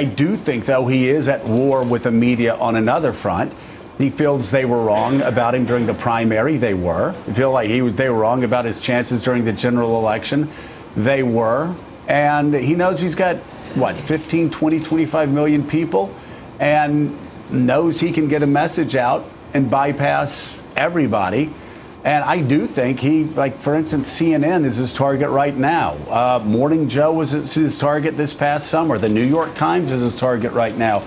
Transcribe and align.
I 0.00 0.04
do 0.04 0.34
think, 0.34 0.64
though, 0.64 0.86
he 0.86 1.10
is 1.10 1.28
at 1.28 1.44
war 1.44 1.84
with 1.84 2.04
the 2.04 2.10
media 2.10 2.54
on 2.54 2.74
another 2.74 3.12
front. 3.12 3.52
He 3.98 4.08
feels 4.08 4.50
they 4.50 4.64
were 4.64 4.82
wrong 4.82 5.20
about 5.20 5.54
him 5.54 5.66
during 5.66 5.84
the 5.84 5.92
primary. 5.92 6.56
They 6.56 6.72
were. 6.72 7.12
He 7.26 7.34
feel 7.34 7.52
like 7.52 7.68
he 7.68 7.80
they 7.80 8.08
were 8.08 8.20
wrong 8.20 8.42
about 8.42 8.64
his 8.64 8.80
chances 8.80 9.22
during 9.22 9.44
the 9.44 9.52
general 9.52 9.98
election. 9.98 10.48
They 10.96 11.22
were. 11.22 11.74
And 12.08 12.54
he 12.54 12.74
knows 12.74 12.98
he's 12.98 13.14
got, 13.14 13.36
what, 13.76 13.94
15, 13.94 14.48
20, 14.48 14.80
25 14.80 15.32
million 15.34 15.68
people 15.68 16.10
and 16.58 17.14
knows 17.50 18.00
he 18.00 18.10
can 18.10 18.26
get 18.26 18.42
a 18.42 18.46
message 18.46 18.96
out 18.96 19.26
and 19.52 19.70
bypass 19.70 20.58
everybody. 20.76 21.52
And 22.02 22.24
I 22.24 22.40
do 22.40 22.66
think 22.66 22.98
he, 22.98 23.24
like, 23.24 23.54
for 23.54 23.74
instance, 23.74 24.08
CNN 24.08 24.64
is 24.64 24.76
his 24.76 24.94
target 24.94 25.28
right 25.28 25.54
now. 25.54 25.96
Uh, 26.08 26.42
Morning 26.42 26.88
Joe 26.88 27.12
was 27.12 27.32
his 27.32 27.78
target 27.78 28.16
this 28.16 28.32
past 28.32 28.68
summer. 28.68 28.96
The 28.96 29.08
New 29.08 29.24
York 29.24 29.54
Times 29.54 29.92
is 29.92 30.00
his 30.00 30.18
target 30.18 30.52
right 30.52 30.76
now. 30.78 31.02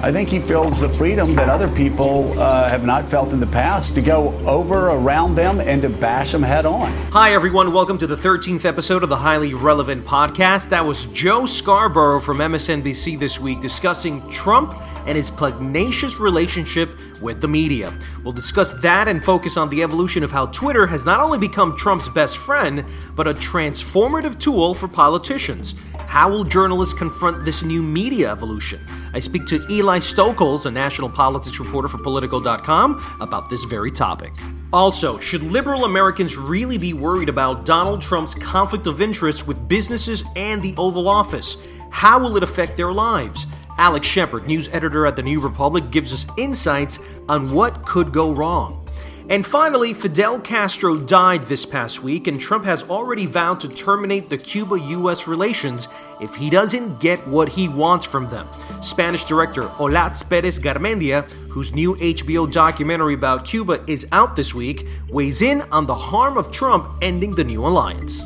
I 0.00 0.12
think 0.12 0.28
he 0.28 0.40
feels 0.40 0.78
the 0.78 0.88
freedom 0.88 1.34
that 1.34 1.48
other 1.48 1.66
people 1.66 2.38
uh, 2.38 2.68
have 2.68 2.86
not 2.86 3.06
felt 3.06 3.32
in 3.32 3.40
the 3.40 3.48
past 3.48 3.96
to 3.96 4.00
go 4.00 4.28
over 4.46 4.90
around 4.90 5.34
them 5.34 5.60
and 5.60 5.82
to 5.82 5.88
bash 5.88 6.30
them 6.30 6.44
head 6.44 6.66
on. 6.66 6.92
Hi, 7.10 7.32
everyone. 7.32 7.72
Welcome 7.72 7.98
to 7.98 8.06
the 8.06 8.14
13th 8.14 8.64
episode 8.64 9.02
of 9.02 9.08
the 9.08 9.16
Highly 9.16 9.54
Relevant 9.54 10.04
Podcast. 10.04 10.68
That 10.68 10.86
was 10.86 11.06
Joe 11.06 11.46
Scarborough 11.46 12.20
from 12.20 12.38
MSNBC 12.38 13.18
this 13.18 13.40
week 13.40 13.60
discussing 13.60 14.22
Trump 14.30 14.80
and 15.08 15.16
his 15.16 15.30
pugnacious 15.30 16.20
relationship 16.20 16.90
with 17.22 17.40
the 17.40 17.48
media. 17.48 17.92
We'll 18.22 18.34
discuss 18.34 18.74
that 18.74 19.08
and 19.08 19.24
focus 19.24 19.56
on 19.56 19.70
the 19.70 19.82
evolution 19.82 20.22
of 20.22 20.30
how 20.30 20.46
Twitter 20.46 20.86
has 20.86 21.06
not 21.06 21.20
only 21.20 21.38
become 21.38 21.76
Trump's 21.76 22.08
best 22.08 22.36
friend, 22.36 22.84
but 23.16 23.26
a 23.26 23.32
transformative 23.32 24.38
tool 24.38 24.74
for 24.74 24.86
politicians. 24.86 25.74
How 26.06 26.30
will 26.30 26.44
journalists 26.44 26.94
confront 26.94 27.44
this 27.44 27.62
new 27.62 27.82
media 27.82 28.30
evolution? 28.30 28.80
I 29.14 29.20
speak 29.20 29.46
to 29.46 29.66
Eli 29.70 29.98
Stokols, 29.98 30.66
a 30.66 30.70
national 30.70 31.08
politics 31.08 31.58
reporter 31.58 31.88
for 31.88 31.98
Politico.com, 31.98 33.16
about 33.20 33.48
this 33.48 33.64
very 33.64 33.90
topic. 33.90 34.32
Also, 34.72 35.18
should 35.18 35.42
liberal 35.42 35.86
Americans 35.86 36.36
really 36.36 36.76
be 36.76 36.92
worried 36.92 37.30
about 37.30 37.64
Donald 37.64 38.02
Trump's 38.02 38.34
conflict 38.34 38.86
of 38.86 39.00
interest 39.00 39.46
with 39.46 39.66
businesses 39.68 40.22
and 40.36 40.62
the 40.62 40.74
Oval 40.76 41.08
Office? 41.08 41.56
How 41.90 42.18
will 42.18 42.36
it 42.36 42.42
affect 42.42 42.76
their 42.76 42.92
lives? 42.92 43.46
Alex 43.78 44.08
Shepard, 44.08 44.46
news 44.46 44.68
editor 44.72 45.06
at 45.06 45.14
the 45.14 45.22
New 45.22 45.40
Republic, 45.40 45.90
gives 45.92 46.12
us 46.12 46.26
insights 46.36 46.98
on 47.28 47.52
what 47.52 47.84
could 47.84 48.12
go 48.12 48.32
wrong. 48.32 48.84
And 49.30 49.46
finally, 49.46 49.92
Fidel 49.92 50.40
Castro 50.40 50.96
died 50.96 51.44
this 51.44 51.66
past 51.66 52.02
week, 52.02 52.26
and 52.26 52.40
Trump 52.40 52.64
has 52.64 52.82
already 52.84 53.26
vowed 53.26 53.60
to 53.60 53.68
terminate 53.68 54.30
the 54.30 54.38
Cuba 54.38 54.80
US 54.80 55.28
relations 55.28 55.86
if 56.20 56.34
he 56.34 56.48
doesn't 56.48 56.98
get 56.98 57.24
what 57.28 57.50
he 57.50 57.68
wants 57.68 58.06
from 58.06 58.28
them. 58.28 58.48
Spanish 58.80 59.24
director 59.24 59.64
Olatz 59.64 60.28
Perez 60.28 60.58
Garmendia, 60.58 61.30
whose 61.50 61.74
new 61.74 61.94
HBO 61.96 62.50
documentary 62.50 63.14
about 63.14 63.44
Cuba 63.44 63.84
is 63.86 64.06
out 64.12 64.34
this 64.34 64.54
week, 64.54 64.86
weighs 65.10 65.42
in 65.42 65.60
on 65.70 65.86
the 65.86 65.94
harm 65.94 66.38
of 66.38 66.50
Trump 66.50 66.86
ending 67.02 67.32
the 67.32 67.44
new 67.44 67.66
alliance. 67.66 68.24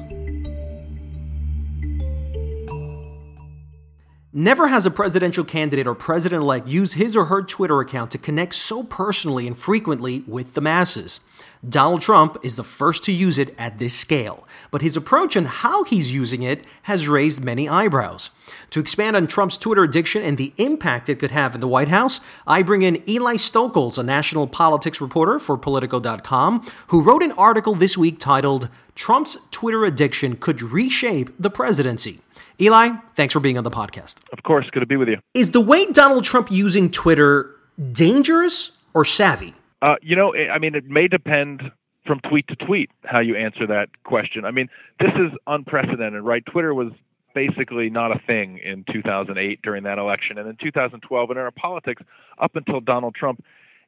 Never 4.35 4.69
has 4.69 4.87
a 4.87 4.91
presidential 4.91 5.45
candidate 5.45 5.87
or 5.87 5.95
president 5.95 6.43
elect 6.43 6.67
used 6.67 6.95
his 6.95 7.15
or 7.15 7.27
her 7.27 7.43
Twitter 7.43 7.81
account 7.81 8.11
to 8.13 8.19
connect 8.19 8.55
so 8.55 8.83
personally 8.83 9.47
and 9.47 9.55
frequently 9.55 10.25
with 10.27 10.55
the 10.55 10.63
masses. 10.63 11.21
Donald 11.69 12.01
Trump 12.01 12.39
is 12.43 12.57
the 12.57 12.65
first 12.65 13.05
to 13.05 13.13
use 13.13 13.37
it 13.37 13.55
at 13.59 13.77
this 13.77 13.93
scale, 13.93 14.49
but 14.71 14.81
his 14.81 14.97
approach 14.97 15.37
and 15.37 15.47
how 15.47 15.85
he's 15.85 16.13
using 16.13 16.43
it 16.43 16.65
has 16.85 17.09
raised 17.09 17.45
many 17.45 17.69
eyebrows. 17.69 18.31
To 18.71 18.81
expand 18.81 19.17
on 19.17 19.27
Trump's 19.27 19.59
Twitter 19.59 19.85
addiction 19.85 20.23
and 20.23 20.39
the 20.39 20.55
impact 20.57 21.11
it 21.11 21.19
could 21.19 21.31
have 21.31 21.55
in 21.55 21.61
the 21.61 21.69
White 21.69 21.89
House, 21.89 22.19
I 22.47 22.63
bring 22.63 22.81
in 22.81 23.07
Eli 23.07 23.37
Stokols, 23.37 23.99
a 23.99 24.03
national 24.03 24.47
politics 24.47 25.03
reporter 25.03 25.39
for 25.39 25.59
Politico.com, 25.59 26.67
who 26.87 27.03
wrote 27.03 27.23
an 27.23 27.33
article 27.33 27.75
this 27.75 27.99
week 27.99 28.19
titled 28.19 28.71
Trump's 28.95 29.37
Twitter 29.51 29.85
Addiction 29.85 30.37
Could 30.37 30.63
Reshape 30.63 31.31
the 31.39 31.51
Presidency. 31.51 32.21
Eli, 32.61 32.91
thanks 33.15 33.33
for 33.33 33.41
being 33.41 33.59
on 33.59 33.65
the 33.65 33.71
podcast. 33.71 34.19
Of 34.33 34.43
course, 34.43 34.69
good 34.71 34.81
to 34.81 34.87
be 34.87 34.97
with 34.97 35.09
you. 35.09 35.19
Is 35.35 35.53
the 35.53 35.61
way 35.61 35.87
Donald 35.87 36.25
Trump 36.25 36.51
using 36.51 36.91
Twitter 36.91 37.55
dangerous 37.93 38.73
or 38.95 39.05
savvy? 39.05 39.55
Uh, 39.81 39.97
you 40.03 40.15
know, 40.15 40.35
I 40.35 40.59
mean, 40.59 40.75
it 40.75 40.85
may 40.85 41.09
depend 41.09 41.63
from 42.07 42.21
tweet 42.29 42.47
to 42.49 42.57
tweet 42.57 42.91
how 43.05 43.21
you 43.21 43.37
answer 43.37 43.67
that 43.67 43.89
question. 44.05 44.45
I 44.45 44.51
mean, 44.51 44.69
this 45.01 45.13
is 45.15 45.33
unprecedented, 45.47 46.23
right? 46.23 46.45
Twitter 46.45 46.75
was 46.75 46.93
basically 47.35 47.91
not 47.91 48.13
a 48.13 48.21
thing 48.27 48.59
in 48.59 48.85
2008 48.93 49.61
during 49.63 49.85
that 49.85 49.99
election. 49.99 50.39
And 50.39 50.49
in 50.49 50.57
2012, 50.63 51.31
and 51.31 51.39
in 51.39 51.45
our 51.45 51.51
politics, 51.51 52.03
up 52.39 52.57
until 52.57 52.81
Donald 52.81 53.15
Trump, 53.15 53.43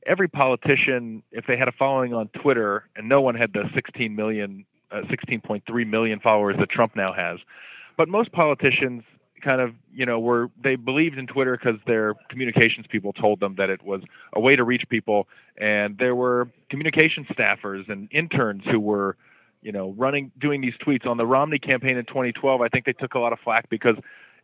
every 0.07 0.29
politician, 0.29 1.23
if 1.33 1.47
they 1.47 1.57
had 1.57 1.69
a 1.69 1.73
following 1.73 2.15
on 2.15 2.29
Twitter, 2.29 2.89
and 2.97 3.09
no 3.09 3.21
one 3.21 3.35
had 3.35 3.53
the 3.53 3.65
16 3.75 4.15
million, 4.15 4.65
uh, 4.91 5.03
16.3 5.11 5.87
million 5.87 6.21
followers 6.21 6.57
that 6.59 6.71
Trump 6.71 6.97
now 6.97 7.13
has, 7.13 7.39
but 7.97 8.09
most 8.09 8.33
politicians 8.33 9.03
kind 9.45 9.61
of 9.61 9.75
you 9.93 10.07
know 10.07 10.19
were 10.19 10.51
they 10.63 10.77
believed 10.77 11.19
in 11.19 11.27
Twitter 11.27 11.57
because 11.57 11.79
their 11.87 12.15
communications 12.31 12.87
people 12.91 13.13
told 13.13 13.41
them 13.41 13.57
that 13.59 13.71
it 13.71 13.83
was 13.85 14.01
a 14.33 14.41
way 14.41 14.57
to 14.57 14.65
reach 14.65 14.85
people, 14.89 15.29
and 15.59 15.99
there 15.99 16.15
were 16.15 16.49
communication 16.71 17.27
staffers 17.27 17.89
and 17.91 18.09
interns 18.11 18.63
who 18.71 18.81
were 18.81 19.17
you 19.63 19.73
know 19.73 19.95
running 19.97 20.33
doing 20.41 20.61
these 20.61 20.75
tweets 20.85 21.07
on 21.07 21.19
the 21.19 21.27
Romney 21.27 21.59
campaign 21.59 21.97
in 21.97 22.07
2012. 22.07 22.61
I 22.61 22.69
think 22.69 22.87
they 22.87 22.93
took 22.93 23.15
a 23.15 23.19
lot 23.19 23.33
of 23.33 23.39
flack 23.45 23.69
because 23.69 23.97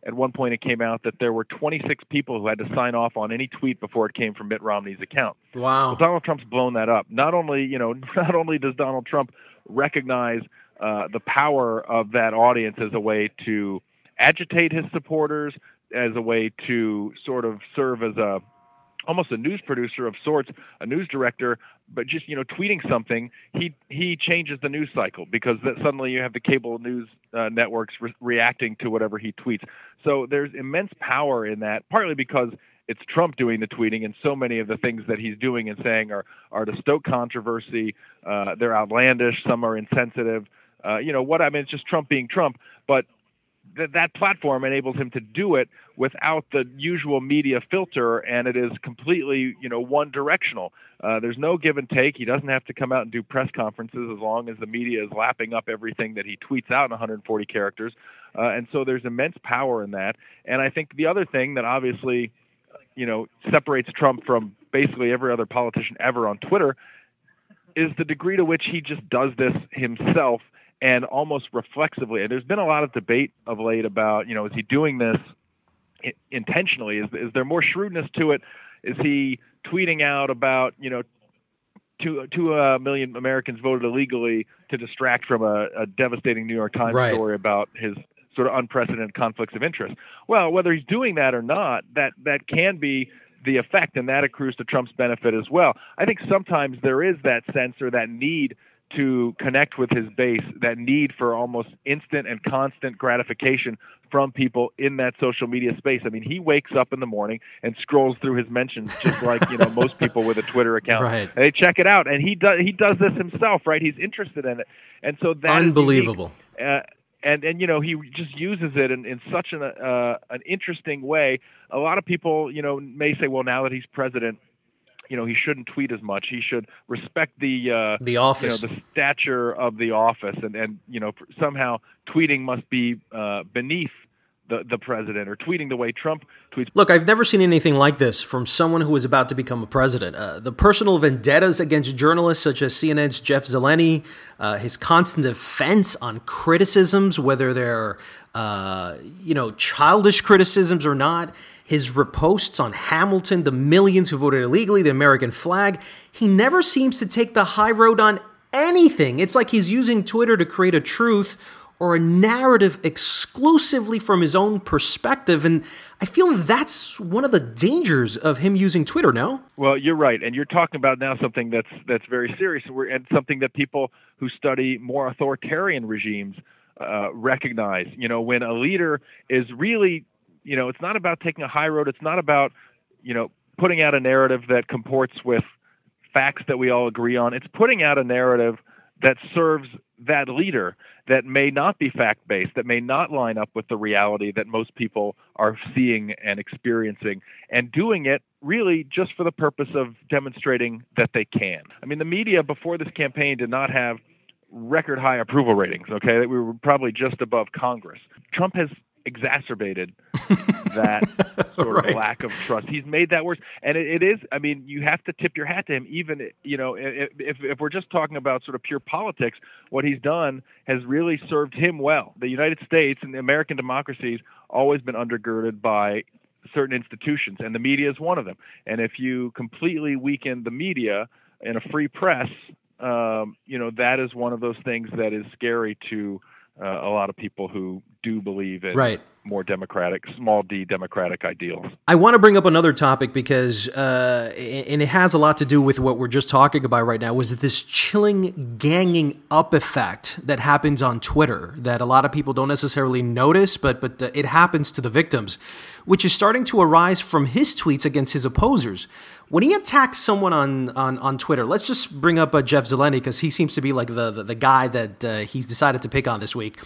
at 0.05 0.13
one 0.13 0.31
point 0.31 0.53
it 0.53 0.61
came 0.61 0.81
out 0.81 1.03
that 1.03 1.15
there 1.19 1.33
were 1.33 1.43
26 1.43 2.03
people 2.09 2.39
who 2.39 2.47
had 2.47 2.57
to 2.57 2.65
sign 2.73 2.95
off 2.95 3.17
on 3.17 3.31
any 3.31 3.47
tweet 3.47 3.79
before 3.79 4.07
it 4.07 4.15
came 4.15 4.33
from 4.33 4.47
Mitt 4.47 4.61
Romney's 4.61 4.99
account. 4.99 5.37
Wow. 5.53 5.89
Well, 5.89 5.95
Donald 5.95 6.23
Trump's 6.23 6.43
blown 6.43 6.73
that 6.73 6.89
up. 6.89 7.07
Not 7.09 7.33
only 7.33 7.63
you 7.65 7.79
know 7.79 7.93
not 8.15 8.35
only 8.35 8.59
does 8.59 8.75
Donald 8.75 9.05
Trump 9.05 9.33
recognize 9.67 10.41
uh, 10.81 11.07
the 11.11 11.19
power 11.19 11.81
of 11.81 12.11
that 12.11 12.33
audience 12.33 12.77
as 12.79 12.93
a 12.93 12.99
way 12.99 13.29
to 13.45 13.81
agitate 14.19 14.71
his 14.71 14.85
supporters, 14.91 15.53
as 15.95 16.11
a 16.15 16.21
way 16.21 16.51
to 16.67 17.13
sort 17.25 17.45
of 17.45 17.59
serve 17.75 18.03
as 18.03 18.17
a 18.17 18.39
almost 19.07 19.31
a 19.31 19.37
news 19.37 19.61
producer 19.65 20.05
of 20.07 20.15
sorts, 20.23 20.49
a 20.79 20.85
news 20.85 21.07
director, 21.07 21.57
but 21.93 22.07
just 22.07 22.27
you 22.27 22.35
know 22.35 22.43
tweeting 22.43 22.77
something, 22.89 23.29
he 23.53 23.75
he 23.89 24.17
changes 24.19 24.59
the 24.61 24.69
news 24.69 24.89
cycle 24.93 25.25
because 25.29 25.57
that 25.63 25.75
suddenly 25.83 26.11
you 26.11 26.19
have 26.19 26.33
the 26.33 26.39
cable 26.39 26.79
news 26.79 27.07
uh, 27.37 27.49
networks 27.49 27.95
re- 27.99 28.13
reacting 28.21 28.75
to 28.79 28.89
whatever 28.89 29.17
he 29.17 29.33
tweets. 29.33 29.63
So 30.03 30.27
there's 30.29 30.51
immense 30.57 30.91
power 30.99 31.45
in 31.45 31.59
that, 31.61 31.87
partly 31.89 32.15
because 32.15 32.49
it's 32.87 33.01
Trump 33.07 33.35
doing 33.35 33.59
the 33.59 33.67
tweeting, 33.67 34.05
and 34.05 34.13
so 34.23 34.35
many 34.35 34.59
of 34.59 34.67
the 34.67 34.77
things 34.77 35.03
that 35.07 35.19
he's 35.19 35.37
doing 35.37 35.69
and 35.69 35.79
saying 35.83 36.11
are 36.11 36.25
are 36.51 36.65
to 36.65 36.73
stoke 36.79 37.03
controversy. 37.03 37.95
Uh, 38.25 38.55
they're 38.59 38.75
outlandish. 38.75 39.35
Some 39.47 39.63
are 39.63 39.77
insensitive. 39.77 40.45
Uh, 40.85 40.97
you 40.97 41.13
know 41.13 41.23
what 41.23 41.41
I 41.41 41.49
mean? 41.49 41.63
It's 41.63 41.71
just 41.71 41.85
Trump 41.85 42.09
being 42.09 42.27
Trump. 42.27 42.57
But 42.87 43.05
that 43.77 43.93
that 43.93 44.13
platform 44.13 44.63
enables 44.63 44.95
him 44.95 45.11
to 45.11 45.19
do 45.19 45.55
it 45.55 45.69
without 45.95 46.45
the 46.51 46.63
usual 46.77 47.21
media 47.21 47.59
filter, 47.69 48.19
and 48.19 48.47
it 48.47 48.57
is 48.57 48.71
completely, 48.81 49.55
you 49.61 49.69
know, 49.69 49.79
one 49.79 50.11
directional. 50.11 50.73
Uh, 51.01 51.19
there's 51.19 51.37
no 51.37 51.57
give 51.57 51.77
and 51.77 51.89
take. 51.89 52.17
He 52.17 52.25
doesn't 52.25 52.47
have 52.47 52.65
to 52.65 52.73
come 52.73 52.91
out 52.91 53.03
and 53.03 53.11
do 53.11 53.23
press 53.23 53.49
conferences 53.55 54.09
as 54.11 54.19
long 54.19 54.49
as 54.49 54.57
the 54.59 54.65
media 54.65 55.03
is 55.03 55.09
lapping 55.15 55.53
up 55.53 55.65
everything 55.69 56.15
that 56.15 56.25
he 56.25 56.37
tweets 56.37 56.71
out 56.71 56.85
in 56.85 56.91
140 56.91 57.45
characters. 57.45 57.93
Uh, 58.37 58.49
and 58.49 58.67
so 58.71 58.83
there's 58.83 59.05
immense 59.05 59.35
power 59.43 59.83
in 59.83 59.91
that. 59.91 60.15
And 60.45 60.61
I 60.61 60.69
think 60.69 60.95
the 60.95 61.07
other 61.07 61.25
thing 61.25 61.55
that 61.55 61.65
obviously, 61.65 62.31
you 62.95 63.05
know, 63.05 63.27
separates 63.51 63.89
Trump 63.95 64.25
from 64.25 64.55
basically 64.71 65.11
every 65.11 65.31
other 65.31 65.45
politician 65.45 65.97
ever 65.99 66.27
on 66.27 66.37
Twitter 66.37 66.75
is 67.75 67.91
the 67.97 68.03
degree 68.03 68.37
to 68.37 68.45
which 68.45 68.63
he 68.71 68.81
just 68.81 69.07
does 69.09 69.31
this 69.37 69.53
himself 69.71 70.41
and 70.81 71.05
almost 71.05 71.45
reflexively. 71.53 72.23
And 72.23 72.31
there's 72.31 72.43
been 72.43 72.59
a 72.59 72.65
lot 72.65 72.83
of 72.83 72.91
debate 72.91 73.31
of 73.45 73.59
late 73.59 73.85
about, 73.85 74.27
you 74.27 74.35
know, 74.35 74.45
is 74.45 74.51
he 74.53 74.63
doing 74.63 74.97
this 74.97 75.17
intentionally? 76.31 76.97
Is 76.97 77.09
is 77.13 77.31
there 77.33 77.45
more 77.45 77.61
shrewdness 77.61 78.07
to 78.17 78.31
it? 78.31 78.41
Is 78.83 78.97
he 79.01 79.39
tweeting 79.67 80.01
out 80.01 80.29
about, 80.29 80.73
you 80.79 80.89
know, 80.89 81.03
two 82.01 82.27
two 82.33 82.55
uh, 82.55 82.79
million 82.79 83.15
Americans 83.15 83.59
voted 83.59 83.85
illegally 83.85 84.47
to 84.69 84.77
distract 84.77 85.25
from 85.25 85.43
a, 85.43 85.67
a 85.77 85.85
devastating 85.85 86.47
New 86.47 86.55
York 86.55 86.73
Times 86.73 86.93
right. 86.93 87.13
story 87.13 87.35
about 87.35 87.69
his 87.75 87.93
sort 88.35 88.47
of 88.47 88.57
unprecedented 88.57 89.13
conflicts 89.13 89.55
of 89.55 89.61
interest. 89.61 89.95
Well, 90.27 90.51
whether 90.51 90.73
he's 90.73 90.85
doing 90.85 91.15
that 91.15 91.35
or 91.35 91.41
not, 91.41 91.83
that 91.95 92.13
that 92.23 92.47
can 92.47 92.77
be 92.77 93.11
the 93.45 93.57
effect, 93.57 93.97
and 93.97 94.07
that 94.09 94.23
accrues 94.23 94.55
to 94.55 94.63
Trump's 94.63 94.91
benefit 94.91 95.33
as 95.33 95.49
well. 95.49 95.73
I 95.97 96.05
think 96.05 96.19
sometimes 96.29 96.77
there 96.83 97.03
is 97.03 97.17
that 97.23 97.41
sense 97.53 97.75
or 97.81 97.91
that 97.91 98.09
need 98.09 98.55
to 98.95 99.35
connect 99.39 99.77
with 99.77 99.89
his 99.89 100.05
base, 100.15 100.43
that 100.61 100.77
need 100.77 101.11
for 101.17 101.35
almost 101.35 101.69
instant 101.85 102.27
and 102.27 102.41
constant 102.43 102.97
gratification 102.97 103.77
from 104.11 104.31
people 104.31 104.73
in 104.77 104.97
that 104.97 105.13
social 105.19 105.47
media 105.47 105.71
space. 105.77 106.01
I 106.05 106.09
mean, 106.09 106.23
he 106.23 106.39
wakes 106.39 106.71
up 106.77 106.91
in 106.91 106.99
the 106.99 107.05
morning 107.05 107.39
and 107.63 107.75
scrolls 107.81 108.17
through 108.21 108.35
his 108.35 108.49
mentions 108.49 108.93
just 108.99 109.21
like, 109.23 109.49
you 109.49 109.57
know, 109.57 109.69
most 109.75 109.97
people 109.97 110.23
with 110.23 110.37
a 110.37 110.41
Twitter 110.41 110.75
account. 110.75 111.03
Right. 111.03 111.29
And 111.35 111.45
they 111.45 111.51
check 111.51 111.79
it 111.79 111.87
out 111.87 112.07
and 112.07 112.21
he 112.21 112.35
does 112.35 112.59
he 112.59 112.71
does 112.71 112.97
this 112.99 113.13
himself, 113.13 113.61
right? 113.65 113.81
He's 113.81 113.97
interested 114.01 114.45
in 114.45 114.59
it. 114.59 114.67
And 115.01 115.17
so 115.21 115.33
that 115.33 115.49
unbelievable. 115.49 116.31
Uh, 116.61 116.81
and 117.23 117.43
and 117.43 117.61
you 117.61 117.67
know 117.67 117.81
he 117.81 117.95
just 118.15 118.35
uses 118.37 118.71
it 118.75 118.91
in, 118.91 119.05
in 119.05 119.21
such 119.31 119.49
an 119.51 119.61
uh, 119.61 120.17
an 120.29 120.41
interesting 120.45 121.01
way. 121.01 121.39
A 121.69 121.77
lot 121.77 121.97
of 121.97 122.05
people, 122.05 122.51
you 122.51 122.61
know, 122.61 122.79
may 122.79 123.13
say, 123.19 123.27
well, 123.27 123.43
now 123.43 123.63
that 123.63 123.71
he's 123.71 123.85
president, 123.93 124.39
you 125.11 125.17
know 125.17 125.25
he 125.25 125.35
shouldn't 125.35 125.67
tweet 125.67 125.91
as 125.91 126.01
much. 126.01 126.27
He 126.29 126.39
should 126.41 126.69
respect 126.87 127.37
the 127.37 127.97
uh, 127.99 128.03
the 128.03 128.15
office, 128.15 128.61
you 128.61 128.67
know, 128.69 128.73
the 128.73 128.81
stature 128.93 129.51
of 129.51 129.77
the 129.77 129.91
office, 129.91 130.37
and 130.41 130.55
and 130.55 130.79
you 130.87 131.01
know 131.01 131.11
somehow 131.37 131.79
tweeting 132.07 132.39
must 132.39 132.67
be 132.69 132.95
uh, 133.11 133.43
beneath 133.43 133.91
the, 134.51 134.63
the 134.69 134.77
president 134.77 135.29
or 135.29 135.37
tweeting 135.37 135.69
the 135.69 135.77
way 135.77 135.93
Trump 135.93 136.25
tweets. 136.53 136.67
Look, 136.73 136.91
I've 136.91 137.07
never 137.07 137.23
seen 137.23 137.41
anything 137.41 137.75
like 137.75 137.97
this 137.97 138.21
from 138.21 138.45
someone 138.45 138.81
who 138.81 138.93
is 138.95 139.05
about 139.05 139.29
to 139.29 139.35
become 139.35 139.63
a 139.63 139.65
president. 139.65 140.15
Uh, 140.15 140.41
the 140.41 140.51
personal 140.51 140.97
vendettas 140.99 141.61
against 141.61 141.95
journalists 141.95 142.43
such 142.43 142.61
as 142.61 142.73
CNN's 142.73 143.21
Jeff 143.21 143.45
Zeleny, 143.45 144.03
uh, 144.39 144.57
his 144.57 144.75
constant 144.75 145.25
defense 145.25 145.95
on 145.95 146.19
criticisms, 146.21 147.17
whether 147.17 147.53
they're 147.53 147.97
uh, 148.35 148.97
you 149.21 149.33
know 149.33 149.51
childish 149.51 150.19
criticisms 150.21 150.85
or 150.85 150.95
not, 150.95 151.33
his 151.63 151.91
reposts 151.91 152.61
on 152.61 152.73
Hamilton, 152.73 153.43
the 153.43 153.51
millions 153.53 154.09
who 154.09 154.17
voted 154.17 154.43
illegally, 154.43 154.81
the 154.81 154.91
American 154.91 155.31
flag. 155.31 155.79
He 156.11 156.27
never 156.27 156.61
seems 156.61 156.99
to 156.99 157.07
take 157.07 157.33
the 157.33 157.45
high 157.45 157.71
road 157.71 158.01
on 158.01 158.19
anything. 158.53 159.21
It's 159.21 159.33
like 159.33 159.51
he's 159.51 159.71
using 159.71 160.03
Twitter 160.03 160.35
to 160.35 160.45
create 160.45 160.75
a 160.75 160.81
truth 160.81 161.37
or 161.81 161.95
a 161.95 161.99
narrative 161.99 162.79
exclusively 162.83 163.97
from 163.97 164.21
his 164.21 164.35
own 164.35 164.59
perspective. 164.59 165.43
And 165.43 165.63
I 165.99 166.05
feel 166.05 166.35
that's 166.37 166.99
one 166.99 167.25
of 167.25 167.31
the 167.31 167.39
dangers 167.39 168.15
of 168.15 168.37
him 168.37 168.55
using 168.55 168.85
Twitter. 168.85 169.11
No. 169.11 169.41
Well, 169.57 169.75
you're 169.75 169.95
right, 169.95 170.21
and 170.21 170.35
you're 170.35 170.45
talking 170.45 170.77
about 170.77 170.99
now 170.99 171.17
something 171.19 171.49
that's 171.49 171.67
that's 171.87 172.05
very 172.07 172.35
serious, 172.37 172.63
and 172.67 173.07
something 173.11 173.39
that 173.39 173.53
people 173.53 173.91
who 174.17 174.29
study 174.29 174.77
more 174.77 175.07
authoritarian 175.07 175.87
regimes 175.87 176.35
uh, 176.79 177.11
recognize. 177.13 177.87
You 177.97 178.07
know, 178.07 178.21
when 178.21 178.43
a 178.43 178.53
leader 178.53 179.01
is 179.27 179.45
really 179.57 180.05
you 180.43 180.55
know, 180.55 180.69
it's 180.69 180.81
not 180.81 180.95
about 180.95 181.19
taking 181.19 181.43
a 181.43 181.47
high 181.47 181.67
road. 181.67 181.87
It's 181.87 182.01
not 182.01 182.19
about, 182.19 182.51
you 183.03 183.13
know, 183.13 183.31
putting 183.57 183.81
out 183.81 183.93
a 183.93 183.99
narrative 183.99 184.41
that 184.49 184.67
comports 184.67 185.13
with 185.23 185.43
facts 186.13 186.43
that 186.47 186.57
we 186.57 186.69
all 186.69 186.87
agree 186.87 187.17
on. 187.17 187.33
It's 187.33 187.45
putting 187.53 187.83
out 187.83 187.97
a 187.97 188.03
narrative 188.03 188.57
that 189.01 189.17
serves 189.33 189.67
that 190.07 190.29
leader 190.29 190.75
that 191.07 191.25
may 191.25 191.49
not 191.49 191.79
be 191.79 191.89
fact 191.89 192.27
based, 192.27 192.51
that 192.55 192.65
may 192.65 192.79
not 192.79 193.11
line 193.11 193.37
up 193.37 193.49
with 193.53 193.67
the 193.67 193.77
reality 193.77 194.31
that 194.35 194.47
most 194.47 194.73
people 194.75 195.15
are 195.35 195.57
seeing 195.75 196.13
and 196.23 196.39
experiencing, 196.39 197.21
and 197.49 197.71
doing 197.71 198.05
it 198.05 198.21
really 198.41 198.85
just 198.93 199.11
for 199.15 199.23
the 199.23 199.31
purpose 199.31 199.69
of 199.75 199.95
demonstrating 200.09 200.83
that 200.97 201.09
they 201.13 201.25
can. 201.25 201.61
I 201.81 201.85
mean, 201.85 201.99
the 201.99 202.05
media 202.05 202.43
before 202.43 202.77
this 202.77 202.89
campaign 202.95 203.37
did 203.37 203.49
not 203.49 203.69
have 203.69 203.97
record 204.51 204.99
high 204.99 205.17
approval 205.17 205.55
ratings, 205.55 205.87
okay? 205.89 206.19
We 206.19 206.39
were 206.39 206.53
probably 206.61 206.91
just 206.91 207.21
above 207.21 207.47
Congress. 207.55 207.99
Trump 208.33 208.55
has 208.55 208.69
exacerbated 209.05 209.93
that 210.75 211.03
sort 211.55 211.75
right. 211.75 211.89
of 211.89 211.95
lack 211.95 212.23
of 212.23 212.31
trust. 212.31 212.67
He's 212.69 212.85
made 212.85 213.09
that 213.09 213.25
worse, 213.25 213.39
and 213.61 213.77
it, 213.77 214.01
it 214.01 214.03
is. 214.03 214.19
I 214.31 214.39
mean, 214.39 214.63
you 214.65 214.81
have 214.81 215.03
to 215.05 215.13
tip 215.13 215.37
your 215.37 215.45
hat 215.45 215.67
to 215.67 215.73
him. 215.73 215.87
Even 215.89 216.29
you 216.43 216.57
know, 216.57 216.75
if, 216.75 217.11
if 217.19 217.37
if 217.41 217.59
we're 217.59 217.69
just 217.69 217.89
talking 217.89 218.17
about 218.17 218.43
sort 218.43 218.55
of 218.55 218.63
pure 218.63 218.79
politics, 218.79 219.37
what 219.69 219.85
he's 219.85 220.01
done 220.01 220.43
has 220.65 220.83
really 220.85 221.19
served 221.29 221.53
him 221.53 221.79
well. 221.79 222.13
The 222.19 222.27
United 222.27 222.59
States 222.65 222.99
and 223.03 223.13
the 223.13 223.19
American 223.19 223.57
democracy's 223.57 224.19
always 224.49 224.81
been 224.81 224.95
undergirded 224.95 225.61
by 225.61 226.03
certain 226.53 226.75
institutions, 226.75 227.37
and 227.39 227.53
the 227.53 227.59
media 227.59 227.89
is 227.89 227.99
one 227.99 228.17
of 228.17 228.25
them. 228.25 228.37
And 228.65 228.81
if 228.81 228.93
you 228.97 229.31
completely 229.31 229.95
weaken 229.95 230.43
the 230.43 230.51
media 230.51 231.07
and 231.41 231.57
a 231.57 231.61
free 231.71 231.87
press, 231.87 232.29
um, 232.79 233.35
you 233.45 233.59
know 233.59 233.71
that 233.77 233.99
is 233.99 234.13
one 234.13 234.33
of 234.33 234.39
those 234.39 234.57
things 234.65 234.89
that 234.97 235.13
is 235.13 235.25
scary 235.33 235.77
to 235.89 236.19
uh, 236.59 236.65
a 236.65 236.89
lot 236.89 237.09
of 237.09 237.15
people 237.15 237.47
who 237.47 237.81
do 238.03 238.21
believe 238.21 238.63
in 238.63 238.75
right. 238.75 239.01
More 239.23 239.43
democratic, 239.43 240.03
small 240.17 240.43
d 240.43 240.65
democratic 240.65 241.23
ideals. 241.25 241.65
I 241.87 241.95
want 241.95 242.15
to 242.15 242.19
bring 242.19 242.37
up 242.37 242.45
another 242.45 242.73
topic 242.73 243.13
because, 243.13 243.67
uh, 243.69 244.33
and 244.35 244.81
it 244.81 244.87
has 244.87 245.13
a 245.13 245.17
lot 245.17 245.37
to 245.37 245.45
do 245.45 245.61
with 245.61 245.79
what 245.79 245.97
we're 245.97 246.07
just 246.07 246.29
talking 246.29 246.65
about 246.65 246.85
right 246.85 246.99
now, 246.99 247.13
was 247.13 247.37
this 247.37 247.61
chilling 247.61 248.57
ganging 248.57 249.21
up 249.29 249.53
effect 249.53 250.25
that 250.25 250.39
happens 250.39 250.81
on 250.81 250.99
Twitter 250.99 251.53
that 251.57 251.81
a 251.81 251.85
lot 251.85 252.05
of 252.05 252.11
people 252.11 252.33
don't 252.33 252.47
necessarily 252.47 253.01
notice, 253.01 253.57
but 253.57 253.79
but 253.79 254.01
it 254.15 254.25
happens 254.25 254.71
to 254.71 254.81
the 254.81 254.89
victims, 254.89 255.37
which 255.85 256.03
is 256.03 256.13
starting 256.13 256.43
to 256.45 256.61
arise 256.61 256.99
from 256.99 257.27
his 257.27 257.55
tweets 257.55 257.85
against 257.85 258.13
his 258.13 258.25
opposers 258.25 258.87
when 259.31 259.43
he 259.43 259.53
attacks 259.53 259.97
someone 259.97 260.33
on, 260.33 260.69
on, 260.71 260.97
on 260.97 261.17
Twitter, 261.17 261.45
let's 261.45 261.65
just 261.65 262.01
bring 262.01 262.19
up 262.19 262.35
uh, 262.35 262.41
Jeff 262.41 262.65
Zeleny 262.65 262.95
because 262.95 263.19
he 263.19 263.29
seems 263.29 263.55
to 263.55 263.61
be 263.61 263.71
like 263.71 263.87
the, 263.87 264.11
the, 264.11 264.23
the 264.23 264.35
guy 264.35 264.67
that 264.67 265.03
uh, 265.05 265.19
he's 265.19 265.47
decided 265.47 265.81
to 265.83 265.89
pick 265.89 266.05
on 266.05 266.19
this 266.19 266.35
week. 266.35 266.59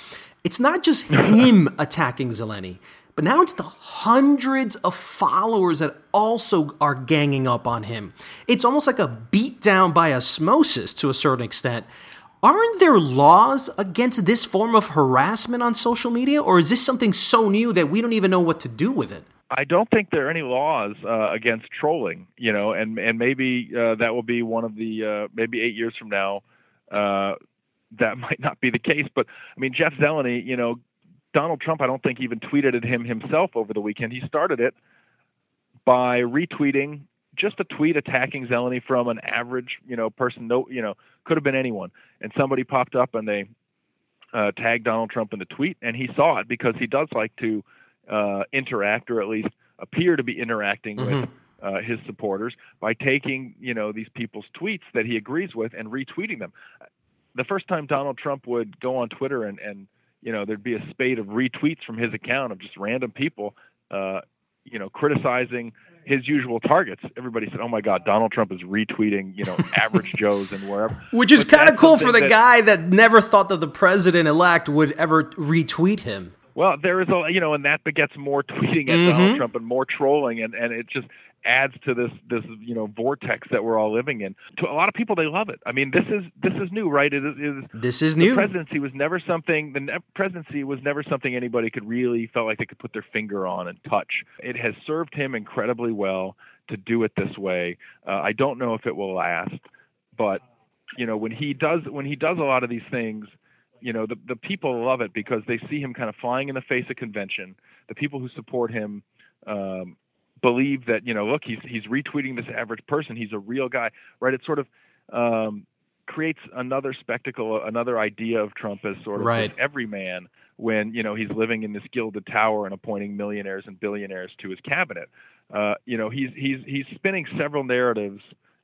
It's 0.46 0.60
not 0.60 0.84
just 0.84 1.08
him 1.08 1.68
attacking 1.80 2.30
Zeleny, 2.30 2.78
but 3.16 3.26
now 3.26 3.42
it's 3.42 3.54
the 3.54 3.64
hundreds 3.64 4.76
of 4.78 4.94
followers 4.94 5.80
that 5.80 5.98
also 6.14 6.78
are 6.80 6.94
ganging 6.94 7.48
up 7.48 7.68
on 7.68 7.84
him. 7.84 8.14
It's 8.48 8.64
almost 8.64 8.86
like 8.86 9.00
a 9.00 9.18
beatdown 9.32 9.92
by 9.92 10.14
osmosis 10.14 10.94
to 10.96 11.10
a 11.10 11.16
certain 11.16 11.44
extent. 11.44 11.88
Aren't 12.44 12.80
there 12.80 13.00
laws 13.00 13.72
against 13.80 14.28
this 14.28 14.46
form 14.46 14.76
of 14.76 14.90
harassment 14.90 15.64
on 15.64 15.74
social 15.74 16.12
media, 16.12 16.44
or 16.44 16.60
is 16.60 16.70
this 16.70 16.86
something 16.86 17.12
so 17.12 17.50
new 17.50 17.74
that 17.74 17.90
we 17.90 18.00
don't 18.00 18.14
even 18.14 18.30
know 18.30 18.42
what 18.42 18.60
to 18.60 18.70
do 18.70 18.92
with 18.92 19.12
it? 19.12 19.24
I 19.50 19.64
don't 19.64 19.90
think 19.90 20.12
there 20.12 20.28
are 20.28 20.30
any 20.30 20.44
laws 20.44 20.96
uh, 21.04 21.32
against 21.32 21.66
trolling, 21.80 22.28
you 22.38 22.54
know, 22.54 22.74
and 22.74 23.00
and 23.00 23.18
maybe 23.18 23.72
uh, 23.76 23.96
that 23.96 24.14
will 24.14 24.24
be 24.24 24.44
one 24.44 24.64
of 24.64 24.76
the 24.76 25.26
uh, 25.26 25.28
maybe 25.34 25.62
eight 25.62 25.74
years 25.74 25.96
from 25.98 26.10
now 26.10 26.44
uh, 26.92 27.36
that 28.00 28.18
might 28.18 28.40
not 28.40 28.60
be 28.60 28.70
the 28.70 28.80
case. 28.80 29.08
But 29.14 29.28
I 29.56 29.60
mean, 29.60 29.74
Jeff 29.74 29.94
Zeleny, 29.94 30.46
you 30.46 30.58
know, 30.58 30.80
Donald 31.34 31.62
Trump, 31.62 31.82
I 31.82 31.88
don't 31.88 32.02
think 32.02 32.22
even 32.22 32.40
tweeted 32.40 32.76
at 32.76 32.84
him 32.84 33.04
himself 33.04 33.52
over 33.56 33.74
the 33.74 33.82
weekend. 33.82 34.14
He 34.14 34.22
started 34.26 34.60
it 34.60 34.74
by 35.86 36.20
retweeting 36.20 37.02
just 37.36 37.60
a 37.60 37.66
tweet 37.66 37.98
attacking 37.98 38.48
Zeleny 38.48 38.82
from 38.82 39.10
an 39.10 39.20
average, 39.20 39.78
you 39.88 39.96
know, 39.96 40.10
person. 40.10 40.48
No, 40.48 40.68
you 40.70 40.82
know, 40.82 40.96
could 41.26 41.38
have 41.38 41.44
been 41.44 41.56
anyone, 41.56 41.92
and 42.22 42.32
somebody 42.38 42.64
popped 42.64 42.96
up 42.96 43.16
and 43.16 43.28
they 43.28 43.48
uh, 44.34 44.52
tagged 44.52 44.86
Donald 44.86 45.10
Trump 45.10 45.34
in 45.34 45.40
the 45.40 45.46
tweet, 45.46 45.78
and 45.82 45.96
he 45.96 46.10
saw 46.16 46.40
it 46.40 46.48
because 46.48 46.76
he 46.80 46.88
does 46.88 47.08
like 47.14 47.36
to 47.38 47.64
uh, 48.10 48.44
interact 48.54 49.10
or 49.10 49.22
at 49.22 49.28
least 49.28 49.50
appear 49.80 50.16
to 50.16 50.24
be 50.24 50.40
interacting 50.40 50.98
mm-hmm. 50.98 51.22
with 51.22 51.30
uh, 51.62 51.82
his 51.82 52.00
supporters 52.06 52.54
by 52.80 52.94
taking 52.94 53.56
you 53.60 53.74
know 53.74 53.92
these 53.92 54.08
people's 54.14 54.46
tweets 54.60 54.84
that 54.94 55.06
he 55.06 55.16
agrees 55.16 55.56
with 55.56 55.74
and 55.74 55.90
retweeting 55.90 56.40
them. 56.40 56.54
The 57.36 57.44
first 57.44 57.68
time 57.68 57.86
Donald 57.86 58.18
Trump 58.18 58.48
would 58.48 58.80
go 58.80 58.98
on 58.98 59.10
Twitter 59.10 59.44
and 59.44 59.60
and 59.60 59.88
you 60.22 60.32
know 60.32 60.46
there'd 60.46 60.64
be 60.64 60.76
a 60.76 60.90
spate 60.90 61.20
of 61.20 61.28
retweets 61.28 61.84
from 61.86 61.98
his 61.98 62.14
account 62.14 62.52
of 62.52 62.60
just 62.60 62.78
random 62.78 63.12
people 63.12 63.56
uh, 63.92 64.22
you 64.64 64.80
know 64.80 64.90
criticizing 64.90 65.74
his 66.06 66.28
usual 66.28 66.60
targets. 66.60 67.02
Everybody 67.18 67.48
said, 67.50 67.60
"Oh 67.60 67.68
my 67.68 67.82
God, 67.82 68.06
Donald 68.06 68.32
Trump 68.32 68.52
is 68.52 68.62
retweeting, 68.62 69.36
you 69.36 69.44
know, 69.44 69.58
average 69.76 70.14
Joes 70.18 70.52
and 70.52 70.70
wherever." 70.70 71.02
Which 71.12 71.32
is 71.32 71.44
kind 71.44 71.68
of 71.68 71.78
cool 71.78 71.98
for 71.98 72.12
the 72.12 72.22
that, 72.22 72.30
guy 72.30 72.62
that 72.62 72.82
never 72.82 73.22
thought 73.22 73.50
that 73.50 73.60
the 73.60 73.68
president 73.68 74.28
elect 74.28 74.70
would 74.70 74.92
ever 74.94 75.26
retweet 75.32 76.02
him. 76.02 76.35
Well, 76.56 76.76
there 76.82 77.02
is 77.02 77.10
a 77.10 77.32
you 77.32 77.40
know, 77.42 77.54
and 77.54 77.66
that 77.66 77.84
begets 77.84 78.14
more 78.18 78.42
tweeting 78.42 78.90
at 78.90 78.96
Mhm. 78.98 79.10
Donald 79.10 79.38
Trump 79.38 79.56
and 79.56 79.66
more 79.66 79.86
trolling, 79.86 80.42
and 80.42 80.54
and 80.56 80.74
it 80.74 80.88
just 80.88 81.08
adds 81.46 81.76
to 81.84 81.94
this 81.94 82.10
this 82.30 82.44
you 82.62 82.74
know 82.74 82.88
vortex 82.88 83.48
that 83.52 83.64
we're 83.64 83.78
all 83.78 83.94
living 83.94 84.22
in. 84.22 84.36
To 84.58 84.66
a 84.66 84.74
lot 84.74 84.88
of 84.88 84.96
people, 84.96 85.16
they 85.16 85.26
love 85.28 85.50
it. 85.50 85.60
I 85.66 85.74
mean, 85.74 85.92
this 85.92 86.06
is 86.08 86.24
this 86.42 86.54
is 86.54 86.72
new, 86.72 86.90
right? 86.90 87.14
It 87.14 87.24
is. 87.26 87.36
It 87.38 87.58
is 87.58 87.64
This 87.74 88.02
is 88.02 88.16
the 88.16 88.22
new. 88.22 88.34
presidency 88.36 88.80
was 88.80 88.94
never 88.94 89.20
something. 89.20 89.74
The 89.74 89.82
ne- 89.82 89.98
presidency 90.16 90.64
was 90.64 90.82
never 90.82 91.04
something 91.04 91.36
anybody 91.36 91.70
could 91.70 91.88
really 91.88 92.28
felt 92.28 92.46
like 92.48 92.58
they 92.58 92.66
could 92.66 92.80
put 92.80 92.94
their 92.94 93.06
finger 93.14 93.46
on 93.46 93.68
and 93.68 93.78
touch. 93.84 94.24
It 94.42 94.56
has 94.56 94.74
served 94.88 95.14
him 95.14 95.36
incredibly 95.36 95.92
well 95.92 96.38
to 96.70 96.78
do 96.78 97.04
it 97.04 97.12
this 97.18 97.38
way. 97.38 97.78
Uh, 98.08 98.12
I 98.24 98.32
don't 98.32 98.58
know 98.58 98.74
if 98.76 98.88
it 98.88 98.96
will 98.96 99.14
last, 99.14 99.54
but 100.18 100.42
you 100.98 101.06
know 101.06 101.18
when 101.18 101.32
he 101.34 101.54
does 101.54 101.82
when 101.90 102.06
he 102.06 102.16
does 102.16 102.38
a 102.38 102.44
lot 102.44 102.64
of 102.64 102.70
these 102.70 102.82
things 102.90 103.28
you 103.82 103.94
know 103.94 104.06
the 104.06 104.16
the 104.28 104.36
people 104.36 104.86
love 104.86 105.02
it 105.02 105.14
because 105.14 105.42
they 105.48 105.60
see 105.70 105.80
him 105.80 105.94
kind 105.94 106.10
of 106.10 106.16
flying 106.16 106.50
in 106.50 106.56
the 106.56 106.62
face 106.62 106.86
of 106.90 106.96
convention. 106.96 107.56
The 107.90 107.96
people 107.96 108.20
who 108.20 108.30
support 108.30 108.72
him 108.72 109.04
um 109.48 109.98
believe 110.42 110.86
that 110.88 111.06
you 111.06 111.14
know 111.14 111.26
look 111.26 111.44
he's 111.46 111.60
he's 111.64 111.84
retweeting 111.84 112.36
this 112.36 112.46
average 112.56 112.86
person. 112.88 113.16
He's 113.16 113.34
a 113.34 113.40
real 113.40 113.70
guy 113.70 113.92
right? 114.20 114.34
It 114.34 114.42
sort 114.46 114.60
of 114.60 114.68
um 115.12 115.66
creates 116.08 116.40
another 116.56 116.94
spectacle 116.94 117.64
another 117.64 117.98
idea 118.00 118.40
of 118.40 118.54
Trump 118.56 118.86
as 118.86 118.96
sort 119.04 119.22
of 119.22 119.26
Right. 119.28 119.50
this 119.50 119.58
everyman 119.60 120.28
when 120.58 120.94
you 120.94 121.04
know 121.04 121.16
he's 121.16 121.30
living 121.32 121.64
in 121.64 121.74
this 121.74 121.84
gilded 121.92 122.26
tower 122.28 122.66
and 122.66 122.74
appointing 122.74 123.18
millionaires 123.18 123.64
and 123.68 123.80
billionaires 123.80 124.32
to 124.40 124.50
his 124.50 124.60
cabinet. 124.62 125.10
Uh 125.54 125.76
you 125.86 125.98
know 125.98 126.10
he's 126.10 126.30
he's 126.36 126.60
he's 126.66 126.86
spinning 126.96 127.26
several 127.38 127.64
narratives 127.64 128.22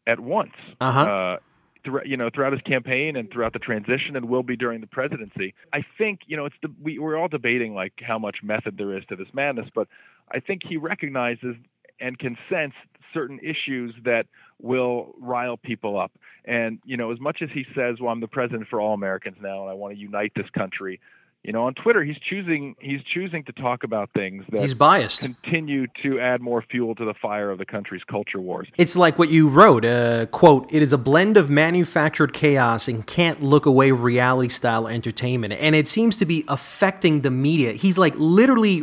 at 0.08 0.20
once. 0.20 0.54
Uh-huh. 0.80 1.02
uh 1.02 1.38
throughout 1.84 2.08
you 2.08 2.18
know 2.18 2.30
throughout 2.34 2.54
his 2.54 2.62
campaign 2.62 3.16
and 3.16 3.32
throughout 3.32 3.54
the 3.54 3.60
transition 3.60 4.16
and 4.16 4.28
will 4.28 4.44
be 4.44 4.56
during 4.56 4.82
the 4.82 4.88
presidency. 4.88 5.54
I 5.74 5.84
think 5.98 6.22
you 6.28 6.38
know 6.38 6.46
it's 6.46 6.56
the, 6.62 6.72
we 6.82 7.00
we're 7.00 7.18
all 7.18 7.28
debating 7.28 7.74
like 7.74 7.94
how 8.02 8.20
much 8.20 8.38
method 8.44 8.78
there 8.78 8.98
is 8.98 9.04
to 9.10 9.16
this 9.16 9.28
madness, 9.34 9.68
but 9.74 9.88
I 10.32 10.40
think 10.40 10.62
he 10.68 10.78
recognizes 10.78 11.56
and 12.00 12.18
can 12.18 12.38
sense 12.50 12.74
certain 13.14 13.40
issues 13.40 13.94
that 14.06 14.26
will 14.62 15.14
rile 15.20 15.58
people 15.58 16.00
up. 16.00 16.12
And 16.46 16.80
you 16.86 16.98
know 16.98 17.12
as 17.12 17.20
much 17.20 17.42
as 17.42 17.50
he 17.54 17.66
says, 17.76 18.00
"Well, 18.00 18.12
I'm 18.12 18.22
the 18.22 18.28
president 18.28 18.68
for 18.70 18.80
all 18.80 18.94
Americans 18.94 19.38
now, 19.42 19.62
and 19.62 19.70
I 19.70 19.74
want 19.74 19.94
to 19.94 20.00
unite 20.00 20.34
this 20.36 20.50
country," 20.50 21.00
you 21.44 21.52
know 21.52 21.64
on 21.66 21.74
Twitter 21.74 22.04
he's 22.04 22.18
choosing 22.30 22.76
he's 22.80 23.02
choosing 23.14 23.44
to 23.46 23.52
talk 23.54 23.84
about 23.84 24.10
things 24.14 24.44
that 24.52 24.62
He's 24.62 24.74
biased. 24.74 25.22
continue 25.22 25.88
to 26.04 26.20
add 26.20 26.40
more 26.42 26.62
fuel 26.62 26.94
to 26.96 27.06
the 27.06 27.14
fire 27.16 27.50
of 27.50 27.58
the 27.58 27.66
country's 27.66 28.04
culture 28.04 28.40
wars. 28.40 28.68
It's 28.78 28.96
like 28.96 29.18
what 29.18 29.30
you 29.30 29.50
wrote, 29.50 29.84
uh, 29.86 30.28
quote, 30.28 30.72
it 30.72 30.82
is 30.82 30.94
a 30.94 30.98
blend 30.98 31.38
of 31.38 31.50
manufactured 31.50 32.34
chaos 32.34 32.88
and 32.88 33.06
can't 33.06 33.42
look 33.42 33.66
away 33.66 33.92
reality 33.92 34.50
style 34.50 34.88
entertainment. 34.88 35.54
And 35.54 35.76
it 35.76 35.88
seems 35.88 36.16
to 36.18 36.26
be 36.26 36.44
affecting 36.48 37.22
the 37.22 37.32
media. 37.32 37.72
He's 37.74 37.98
like 37.98 38.14
literally 38.18 38.82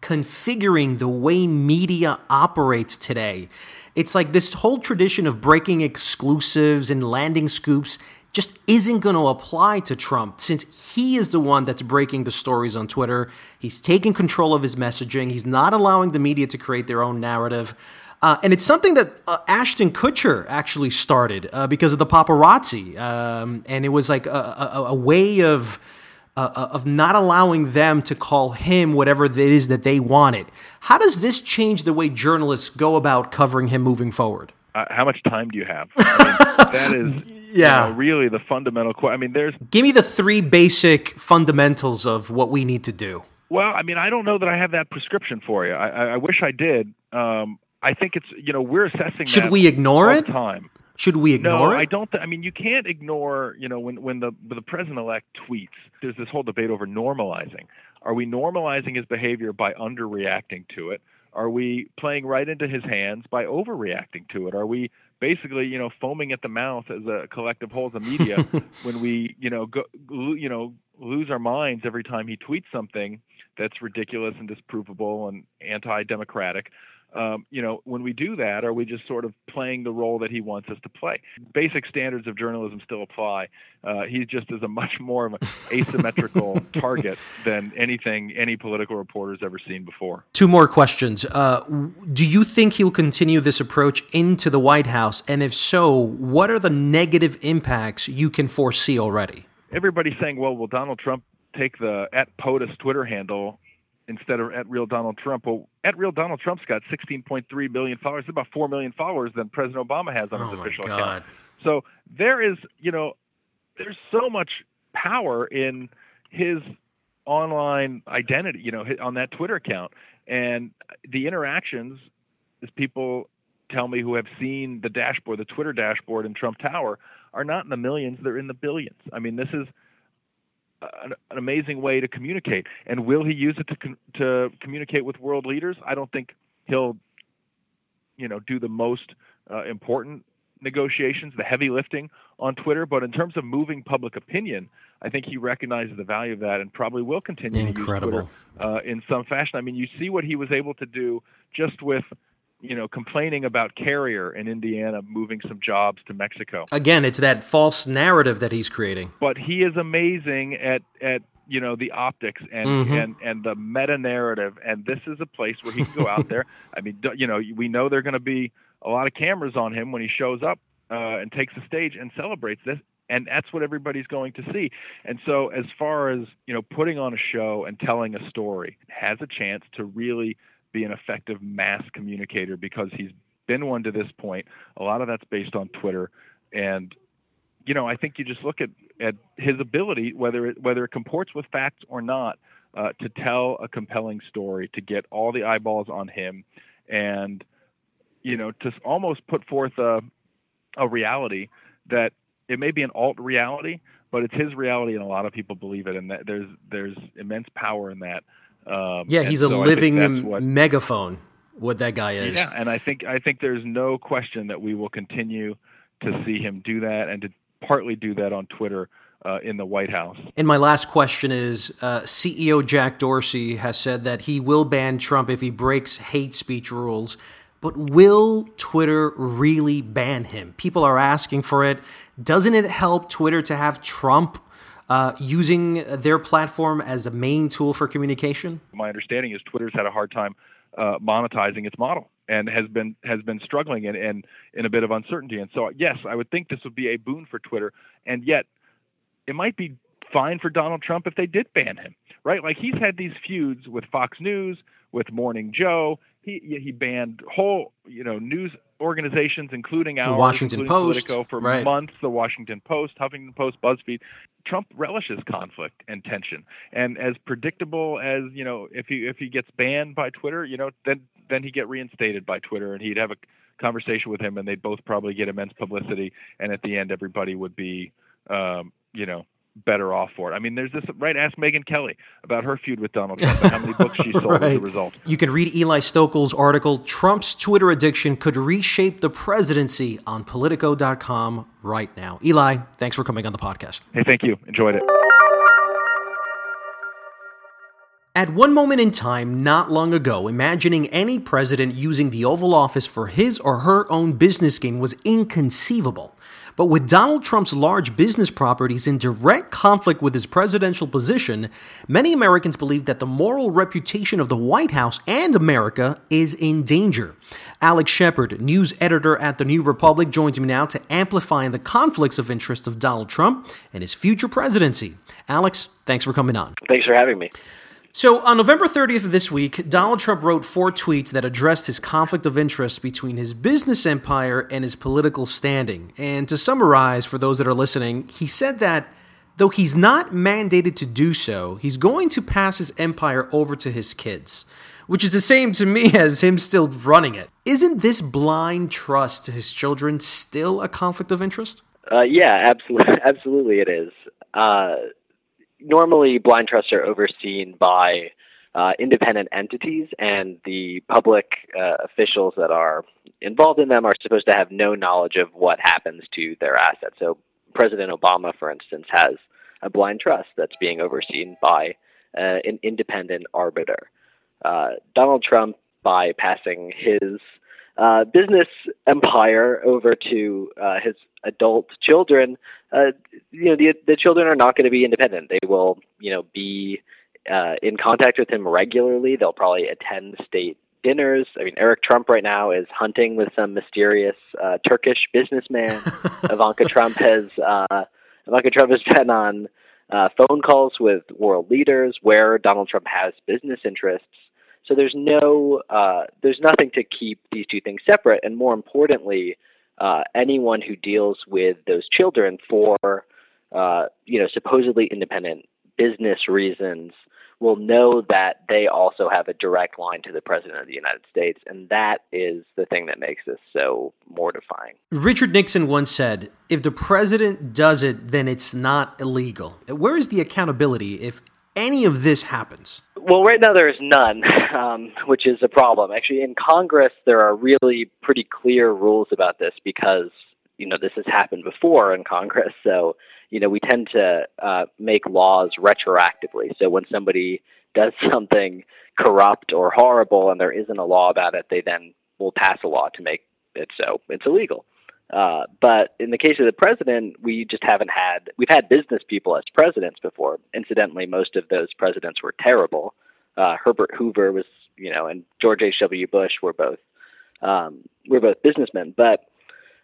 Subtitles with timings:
[0.00, 3.48] reconfiguring the way media operates today.
[3.94, 7.98] It's like this whole tradition of breaking exclusives and landing scoops
[8.34, 12.32] just isn't going to apply to Trump since he is the one that's breaking the
[12.32, 13.30] stories on Twitter.
[13.58, 15.30] He's taking control of his messaging.
[15.30, 17.74] He's not allowing the media to create their own narrative.
[18.20, 22.98] Uh, and it's something that uh, Ashton Kutcher actually started uh, because of the paparazzi.
[22.98, 25.78] Um, and it was like a, a, a way of.
[26.36, 30.44] Uh, of not allowing them to call him whatever it is that they wanted.
[30.80, 34.52] How does this change the way journalists go about covering him moving forward?
[34.74, 35.88] uh, how much time do you have?
[35.96, 37.86] I mean, that is Yeah.
[37.86, 39.14] you know, really the fundamental question.
[39.14, 43.22] I mean, there's Give me the three basic fundamentals of what we need to do.
[43.48, 45.72] well, I mean, I don't know that I have that prescription for you.
[45.72, 46.92] I, I, wish I did.
[47.12, 49.26] Um, I think it's you know we're assessing.
[49.26, 50.26] Should we ignore all it?
[50.26, 50.70] time?
[50.96, 52.10] Should we ignore No, ignore I don't.
[52.10, 53.54] Th- I mean, you can't ignore.
[53.58, 55.68] You know, when when the the president elect tweets,
[56.02, 57.66] there's this whole debate over normalizing.
[58.02, 61.00] Are we normalizing his behavior by underreacting to it?
[61.32, 64.54] Are we playing right into his hands by overreacting to it?
[64.54, 68.00] Are we basically, you know, foaming at the mouth as a collective whole as a
[68.00, 68.42] media
[68.82, 73.20] when we, you know, go, you know, lose our minds every time he tweets something
[73.58, 76.70] that's ridiculous and disprovable and anti-democratic?
[77.14, 80.18] Um, you know, when we do that, are we just sort of playing the role
[80.20, 81.20] that he wants us to play?
[81.52, 83.48] Basic standards of journalism still apply.
[83.84, 85.40] Uh, he just is a much more of an
[85.72, 90.24] asymmetrical target than anything any political reporter's ever seen before.
[90.32, 91.24] Two more questions.
[91.26, 91.60] Uh,
[92.12, 95.22] do you think he'll continue this approach into the White House?
[95.28, 99.46] And if so, what are the negative impacts you can foresee already?
[99.72, 101.22] Everybody's saying, well, will Donald Trump
[101.56, 103.60] take the at POTUS Twitter handle
[104.08, 105.46] instead of at real Donald Trump?
[105.46, 109.86] Well, at real Donald Trump's got 16.3 million followers, about 4 million followers than President
[109.86, 111.00] Obama has on Oh his my official God.
[111.00, 111.24] account.
[111.62, 111.82] So
[112.16, 113.14] there is, you know,
[113.78, 114.50] there's so much
[114.92, 115.88] power in
[116.30, 116.58] his
[117.26, 119.92] online identity, you know, on that Twitter account,
[120.26, 120.70] and
[121.10, 121.98] the interactions,
[122.62, 123.28] as people
[123.70, 126.98] tell me who have seen the dashboard, the Twitter dashboard in Trump Tower,
[127.32, 129.00] are not in the millions; they're in the billions.
[129.12, 129.66] I mean, this is
[130.82, 132.66] an, an amazing way to communicate.
[132.86, 135.76] And will he use it to con- to communicate with world leaders?
[135.86, 136.34] I don't think
[136.66, 136.96] he'll,
[138.16, 139.14] you know, do the most
[139.50, 140.24] uh, important
[140.60, 142.86] negotiations, the heavy lifting on Twitter.
[142.86, 144.68] But in terms of moving public opinion,
[145.02, 148.10] I think he recognizes the value of that and probably will continue Incredible.
[148.10, 148.26] to use
[148.56, 149.58] Twitter uh, in some fashion.
[149.58, 151.22] I mean, you see what he was able to do
[151.54, 152.04] just with.
[152.64, 156.64] You know, complaining about Carrier in Indiana moving some jobs to Mexico.
[156.72, 159.12] Again, it's that false narrative that he's creating.
[159.20, 163.02] but he is amazing at at you know the optics and Mhm.
[163.04, 164.54] and and the meta narrative.
[164.64, 166.46] And this is a place where he can go out there.
[166.76, 169.74] I mean you know we know there're going to be a lot of cameras on
[169.74, 170.58] him when he shows up
[170.90, 172.78] uh, and takes the stage and celebrates this.
[173.10, 174.70] And that's what everybody's going to see.
[175.04, 178.78] And so as far as you know putting on a show and telling a story
[178.88, 180.38] has a chance to really
[180.74, 183.10] be an effective mass communicator because he's
[183.46, 184.46] been one to this point.
[184.76, 186.10] A lot of that's based on twitter.
[186.52, 186.94] And
[187.66, 188.68] you know, I think you just look at,
[189.00, 192.38] at his ability, whether it, whether it comports with facts or not,
[192.76, 196.44] uh, to tell a compelling story, to get all the eyeballs on him,
[196.88, 197.42] and
[198.22, 200.00] you know, to almost put forth a,
[200.76, 201.48] a reality
[201.88, 202.12] that
[202.48, 205.56] it may be an alt reality, but it's his reality, and a lot of people
[205.56, 208.24] believe it, and that there's there's immense power in that.
[208.66, 211.18] Um, yeah, he's a so living what, megaphone.
[211.56, 212.34] What that guy is.
[212.34, 215.54] Yeah, and I think I think there's no question that we will continue
[216.02, 217.28] to see him do that, and to
[217.66, 218.88] partly do that on Twitter.
[219.26, 220.18] Uh, in the White House.
[220.36, 224.98] And my last question is uh, CEO Jack Dorsey has said that he will ban
[224.98, 227.16] Trump if he breaks hate speech rules.
[227.62, 230.52] But will Twitter really ban him?
[230.58, 231.78] People are asking for it.
[232.22, 234.38] Doesn't it help Twitter to have Trump
[234.88, 238.60] uh, using their platform as a main tool for communication?
[238.72, 240.34] My understanding is Twitter's had a hard time
[240.76, 244.22] uh, monetizing its model and has been has been struggling and in,
[244.54, 245.38] in a bit of uncertainty.
[245.38, 247.72] And so, yes, I would think this would be a boon for Twitter.
[248.06, 248.46] And yet,
[249.26, 249.76] it might be
[250.12, 252.42] fine for Donald Trump if they did ban him, right?
[252.42, 254.58] Like he's had these feuds with Fox News,
[254.92, 255.98] with Morning Joe.
[256.22, 261.28] He he banned whole you know news organizations, including ours, the Washington including Post, Politico,
[261.28, 261.64] for right.
[261.64, 261.92] months.
[262.00, 264.00] The Washington Post, Huffington Post, BuzzFeed.
[264.46, 269.28] Trump relishes conflict and tension, and as predictable as you know, if he if he
[269.28, 271.00] gets banned by Twitter, you know, then
[271.30, 273.16] then he get reinstated by Twitter, and he'd have a
[273.60, 277.34] conversation with him, and they'd both probably get immense publicity, and at the end, everybody
[277.34, 277.92] would be,
[278.28, 279.24] um, you know,
[279.56, 280.34] better off for it.
[280.34, 281.16] I mean, there's this right.
[281.16, 284.24] Ask Megyn Kelly about her feud with Donald Trump and how many books she sold
[284.24, 284.42] right.
[284.42, 284.94] as a result.
[285.06, 291.46] You can read Eli Stokols' article "Trump's Twitter Addiction Could Reshape the Presidency" on Politico.com
[291.62, 292.18] right now.
[292.24, 293.84] Eli, thanks for coming on the podcast.
[293.92, 294.36] Hey, thank you.
[294.46, 294.82] Enjoyed it.
[298.16, 302.86] At one moment in time, not long ago, imagining any president using the Oval Office
[302.86, 306.13] for his or her own business gain was inconceivable.
[306.56, 311.50] But with Donald Trump's large business properties in direct conflict with his presidential position,
[311.88, 316.62] many Americans believe that the moral reputation of the White House and America is in
[316.62, 317.16] danger.
[317.60, 322.18] Alex Shepard, news editor at The New Republic, joins me now to amplify the conflicts
[322.18, 324.96] of interest of Donald Trump and his future presidency.
[325.28, 326.54] Alex, thanks for coming on.
[326.68, 327.30] Thanks for having me.
[327.96, 331.78] So, on November 30th of this week, Donald Trump wrote four tweets that addressed his
[331.78, 335.92] conflict of interest between his business empire and his political standing.
[335.96, 338.88] And to summarize for those that are listening, he said that
[339.36, 343.70] though he's not mandated to do so, he's going to pass his empire over to
[343.70, 344.44] his kids,
[344.88, 347.30] which is the same to me as him still running it.
[347.44, 351.62] Isn't this blind trust to his children still a conflict of interest?
[351.92, 353.92] Uh, yeah, absolutely, absolutely, it is.
[354.34, 354.74] Uh,
[355.60, 358.10] normally blind trusts are overseen by
[358.54, 361.26] uh, independent entities, and the public
[361.58, 362.84] uh, officials that are
[363.20, 366.94] involved in them are supposed to have no knowledge of what happens to their assets.
[366.98, 367.18] So,
[367.52, 369.14] President Obama, for instance, has
[369.62, 371.74] a blind trust that's being overseen by
[372.16, 373.90] uh, an independent arbiter.
[374.44, 377.20] Uh, Donald Trump, by passing his
[377.76, 378.48] uh, business
[378.86, 382.36] empire over to uh, his adult children,
[382.72, 382.92] uh,
[383.30, 385.28] you know, the the children are not going to be independent.
[385.28, 386.82] They will, you know, be
[387.30, 389.16] uh, in contact with him regularly.
[389.16, 391.26] They'll probably attend state dinners.
[391.38, 395.70] I mean, Eric Trump right now is hunting with some mysterious uh, Turkish businessman.
[396.30, 397.84] Ivanka Trump has uh,
[398.26, 399.48] Ivanka Trump has been on
[399.90, 404.06] uh, phone calls with world leaders where Donald Trump has business interests.
[404.66, 408.20] So there's no, uh, there's nothing to keep these two things separate.
[408.22, 409.36] And more importantly,
[409.78, 412.78] uh, anyone who deals with those children for,
[413.52, 415.46] uh, you know, supposedly independent
[415.76, 416.92] business reasons
[417.40, 421.02] will know that they also have a direct line to the president of the United
[421.10, 424.74] States, and that is the thing that makes this so mortifying.
[424.90, 430.08] Richard Nixon once said, "If the president does it, then it's not illegal." Where is
[430.08, 431.20] the accountability if
[431.56, 432.82] any of this happens?
[432.96, 434.22] Well, right now there is none,
[434.54, 435.90] um, which is a problem.
[435.92, 440.10] Actually, in Congress, there are really pretty clear rules about this because
[440.56, 442.52] you know this has happened before in Congress.
[442.64, 442.96] So
[443.30, 446.52] you know we tend to uh, make laws retroactively.
[446.58, 447.42] So when somebody
[447.74, 448.64] does something
[448.98, 452.68] corrupt or horrible and there isn't a law about it, they then will pass a
[452.68, 453.22] law to make
[453.54, 454.64] it so it's illegal.
[455.12, 458.30] Uh, but in the case of the president, we just haven't had.
[458.36, 460.40] We've had business people as presidents before.
[460.54, 462.94] Incidentally, most of those presidents were terrible.
[463.36, 465.76] Uh, Herbert Hoover was, you know, and George H.
[465.80, 466.06] W.
[466.06, 466.78] Bush were both
[467.42, 468.94] um, were both businessmen.
[468.96, 469.24] But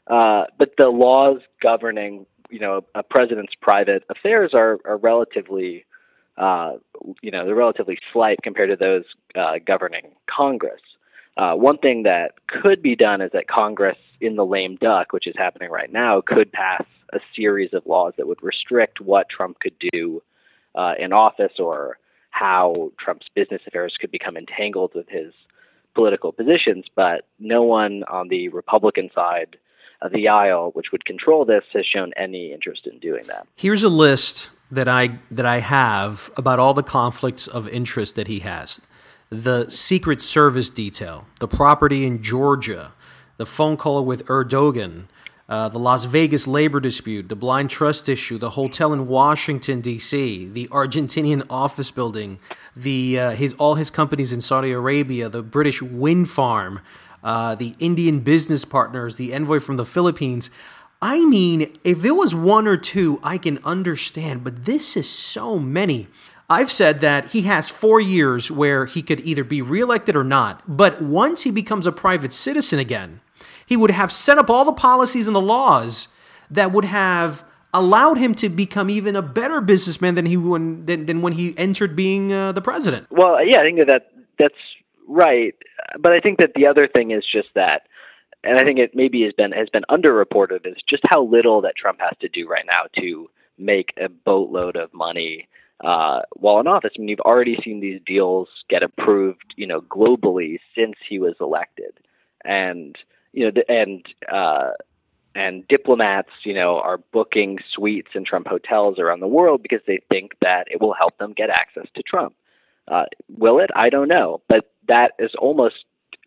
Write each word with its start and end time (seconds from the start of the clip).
uh, 0.07 0.45
but 0.59 0.73
the 0.79 0.89
laws 0.89 1.41
governing, 1.63 2.27
you 2.49 2.59
know, 2.59 2.85
a 2.95 3.03
president's 3.03 3.53
private 3.61 4.05
affairs 4.09 4.53
are 4.55 4.79
are 4.85 4.97
relatively, 4.97 5.85
uh, 6.39 6.73
you 7.23 7.31
know, 7.31 7.45
they're 7.45 7.55
relatively 7.55 7.99
slight 8.13 8.39
compared 8.43 8.71
to 8.71 8.77
those 8.77 9.05
uh, 9.37 9.59
governing 9.65 10.13
Congress. 10.29 10.81
Uh, 11.37 11.55
one 11.55 11.79
thing 11.79 12.03
that 12.03 12.33
could 12.47 12.83
be 12.83 12.97
done 12.97 13.21
is 13.21 13.31
that 13.33 13.49
Congress, 13.49 13.97
in 14.21 14.37
the 14.37 14.45
lame 14.45 14.77
duck, 14.77 15.13
which 15.13 15.27
is 15.27 15.35
happening 15.37 15.71
right 15.71 15.93
now, 15.93 16.21
could 16.21 16.53
pass 16.53 16.85
a 17.13 17.21
series 17.35 17.73
of 17.73 17.87
laws 17.87 18.13
that 18.17 18.27
would 18.27 18.43
restrict 18.43 19.01
what 19.01 19.29
Trump 19.29 19.59
could 19.61 19.75
do 19.93 20.23
uh, 20.75 20.95
in 20.99 21.13
office 21.13 21.53
or 21.59 21.99
how 22.31 22.93
Trump's 22.99 23.27
business 23.35 23.63
affairs 23.67 23.97
could 24.01 24.11
become 24.11 24.37
entangled 24.37 24.93
with 24.95 25.09
his 25.09 25.33
political 25.95 26.33
positions. 26.33 26.87
But 26.95 27.27
no 27.39 27.63
one 27.63 28.05
on 28.05 28.29
the 28.29 28.49
Republican 28.49 29.11
side 29.15 29.57
of 30.03 30.13
the 30.13 30.29
aisle, 30.29 30.71
which 30.73 30.87
would 30.93 31.05
control 31.05 31.45
this, 31.45 31.65
has 31.73 31.85
shown 31.87 32.13
any 32.17 32.53
interest 32.53 32.87
in 32.87 32.99
doing 32.99 33.25
that. 33.27 33.47
Here's 33.57 33.83
a 33.83 33.89
list 33.89 34.51
that 34.71 34.89
I 34.89 35.19
that 35.31 35.47
I 35.47 35.59
have 35.59 36.31
about 36.37 36.59
all 36.59 36.75
the 36.75 36.83
conflicts 36.83 37.47
of 37.47 37.69
interest 37.69 38.17
that 38.17 38.29
he 38.29 38.39
has. 38.41 38.81
The 39.31 39.71
Secret 39.71 40.21
Service 40.21 40.71
detail, 40.71 41.25
the 41.39 41.47
property 41.47 42.05
in 42.05 42.21
Georgia, 42.21 42.95
the 43.37 43.47
phone 43.47 43.77
call 43.77 44.05
with 44.05 44.27
Erdogan, 44.27 45.05
uh, 45.49 45.69
the 45.69 45.79
Las 45.79 46.05
Vegas 46.05 46.49
labor 46.49 46.81
dispute, 46.81 47.29
the 47.29 47.37
blind 47.37 47.71
trust 47.71 48.09
issue, 48.09 48.39
the 48.39 48.51
hotel 48.51 48.93
in 48.93 49.07
Washington 49.07 49.81
D.C., 49.81 50.49
the 50.49 50.67
Argentinian 50.73 51.47
office 51.49 51.93
building, 51.93 52.41
the 52.75 53.21
uh, 53.21 53.31
his 53.31 53.53
all 53.53 53.77
his 53.77 53.89
companies 53.89 54.33
in 54.33 54.41
Saudi 54.41 54.73
Arabia, 54.73 55.29
the 55.29 55.45
British 55.45 55.81
wind 55.81 56.29
farm, 56.29 56.81
uh, 57.23 57.55
the 57.55 57.77
Indian 57.79 58.19
business 58.19 58.65
partners, 58.65 59.15
the 59.15 59.33
envoy 59.33 59.61
from 59.61 59.77
the 59.77 59.85
Philippines. 59.85 60.51
I 61.01 61.25
mean, 61.25 61.79
if 61.85 62.05
it 62.05 62.17
was 62.17 62.35
one 62.35 62.67
or 62.67 62.77
two, 62.77 63.21
I 63.23 63.39
can 63.39 63.59
understand, 63.65 64.43
but 64.43 64.65
this 64.65 64.97
is 64.97 65.09
so 65.09 65.61
many. 65.61 66.09
I've 66.51 66.73
said 66.73 67.01
that 67.01 67.31
he 67.31 67.43
has 67.43 67.71
four 67.71 68.01
years 68.01 68.51
where 68.51 68.85
he 68.85 69.03
could 69.03 69.21
either 69.21 69.45
be 69.45 69.63
reelected 69.63 70.17
or 70.17 70.25
not, 70.25 70.63
but 70.67 71.01
once 71.01 71.43
he 71.43 71.53
becomes 71.53 71.87
a 71.87 71.93
private 71.93 72.33
citizen 72.33 72.81
again, 72.81 73.21
he 73.65 73.77
would 73.77 73.93
have 73.93 74.11
set 74.11 74.37
up 74.37 74.51
all 74.51 74.65
the 74.65 74.73
policies 74.73 75.29
and 75.29 75.37
the 75.37 75.41
laws 75.41 76.09
that 76.51 76.73
would 76.73 76.87
have 76.87 77.45
allowed 77.73 78.19
him 78.19 78.35
to 78.35 78.49
become 78.49 78.91
even 78.91 79.15
a 79.15 79.23
better 79.23 79.61
businessman 79.61 80.17
than 80.17 80.27
he 80.27 80.37
when 80.37 80.85
than, 80.87 81.07
than 81.07 81.23
when 81.23 81.35
he 81.35 81.57
entered 81.57 81.95
being 81.95 82.33
uh, 82.33 82.51
the 82.51 82.61
president. 82.61 83.07
Well, 83.13 83.39
yeah, 83.47 83.61
I 83.61 83.63
think 83.63 83.79
that 83.87 84.11
that's 84.37 84.55
right, 85.07 85.55
but 86.01 86.11
I 86.11 86.19
think 86.19 86.41
that 86.41 86.51
the 86.57 86.67
other 86.67 86.89
thing 86.89 87.13
is 87.13 87.25
just 87.33 87.49
that, 87.55 87.83
and 88.43 88.59
I 88.59 88.65
think 88.65 88.81
it 88.81 88.91
maybe 88.93 89.23
has 89.23 89.33
been 89.35 89.53
has 89.53 89.69
been 89.69 89.85
underreported 89.89 90.67
is 90.67 90.83
just 90.89 91.05
how 91.09 91.23
little 91.23 91.61
that 91.61 91.75
Trump 91.77 92.01
has 92.01 92.19
to 92.23 92.29
do 92.29 92.49
right 92.49 92.65
now 92.67 92.87
to 93.01 93.31
make 93.57 93.91
a 94.03 94.09
boatload 94.09 94.75
of 94.75 94.93
money 94.93 95.47
uh, 95.83 96.21
while 96.33 96.61
in 96.61 96.67
office. 96.67 96.93
I 96.97 97.01
mean, 97.01 97.09
you've 97.09 97.21
already 97.21 97.57
seen 97.65 97.81
these 97.81 98.01
deals 98.05 98.49
get 98.69 98.83
approved, 98.83 99.55
you 99.57 99.67
know, 99.67 99.81
globally 99.81 100.59
since 100.77 100.97
he 101.09 101.19
was 101.19 101.35
elected, 101.41 101.99
and 102.45 102.97
you 103.33 103.51
know, 103.51 103.63
and 103.69 104.05
uh, 104.31 104.73
and 105.35 105.67
diplomats, 105.69 106.31
you 106.45 106.55
know, 106.55 106.79
are 106.79 106.99
booking 107.13 107.59
suites 107.75 108.11
in 108.15 108.25
Trump 108.25 108.47
hotels 108.47 108.99
around 108.99 109.21
the 109.21 109.29
world 109.29 109.63
because 109.63 109.81
they 109.87 110.01
think 110.11 110.33
that 110.41 110.65
it 110.71 110.81
will 110.81 110.95
help 110.95 111.17
them 111.19 111.33
get 111.33 111.51
access 111.51 111.87
to 111.95 112.03
Trump. 112.03 112.35
Uh, 112.89 113.05
will 113.39 113.61
it? 113.61 113.71
I 113.75 113.89
don't 113.89 114.09
know, 114.09 114.43
but 114.49 114.71
that 114.89 115.13
is 115.19 115.31
almost 115.39 115.77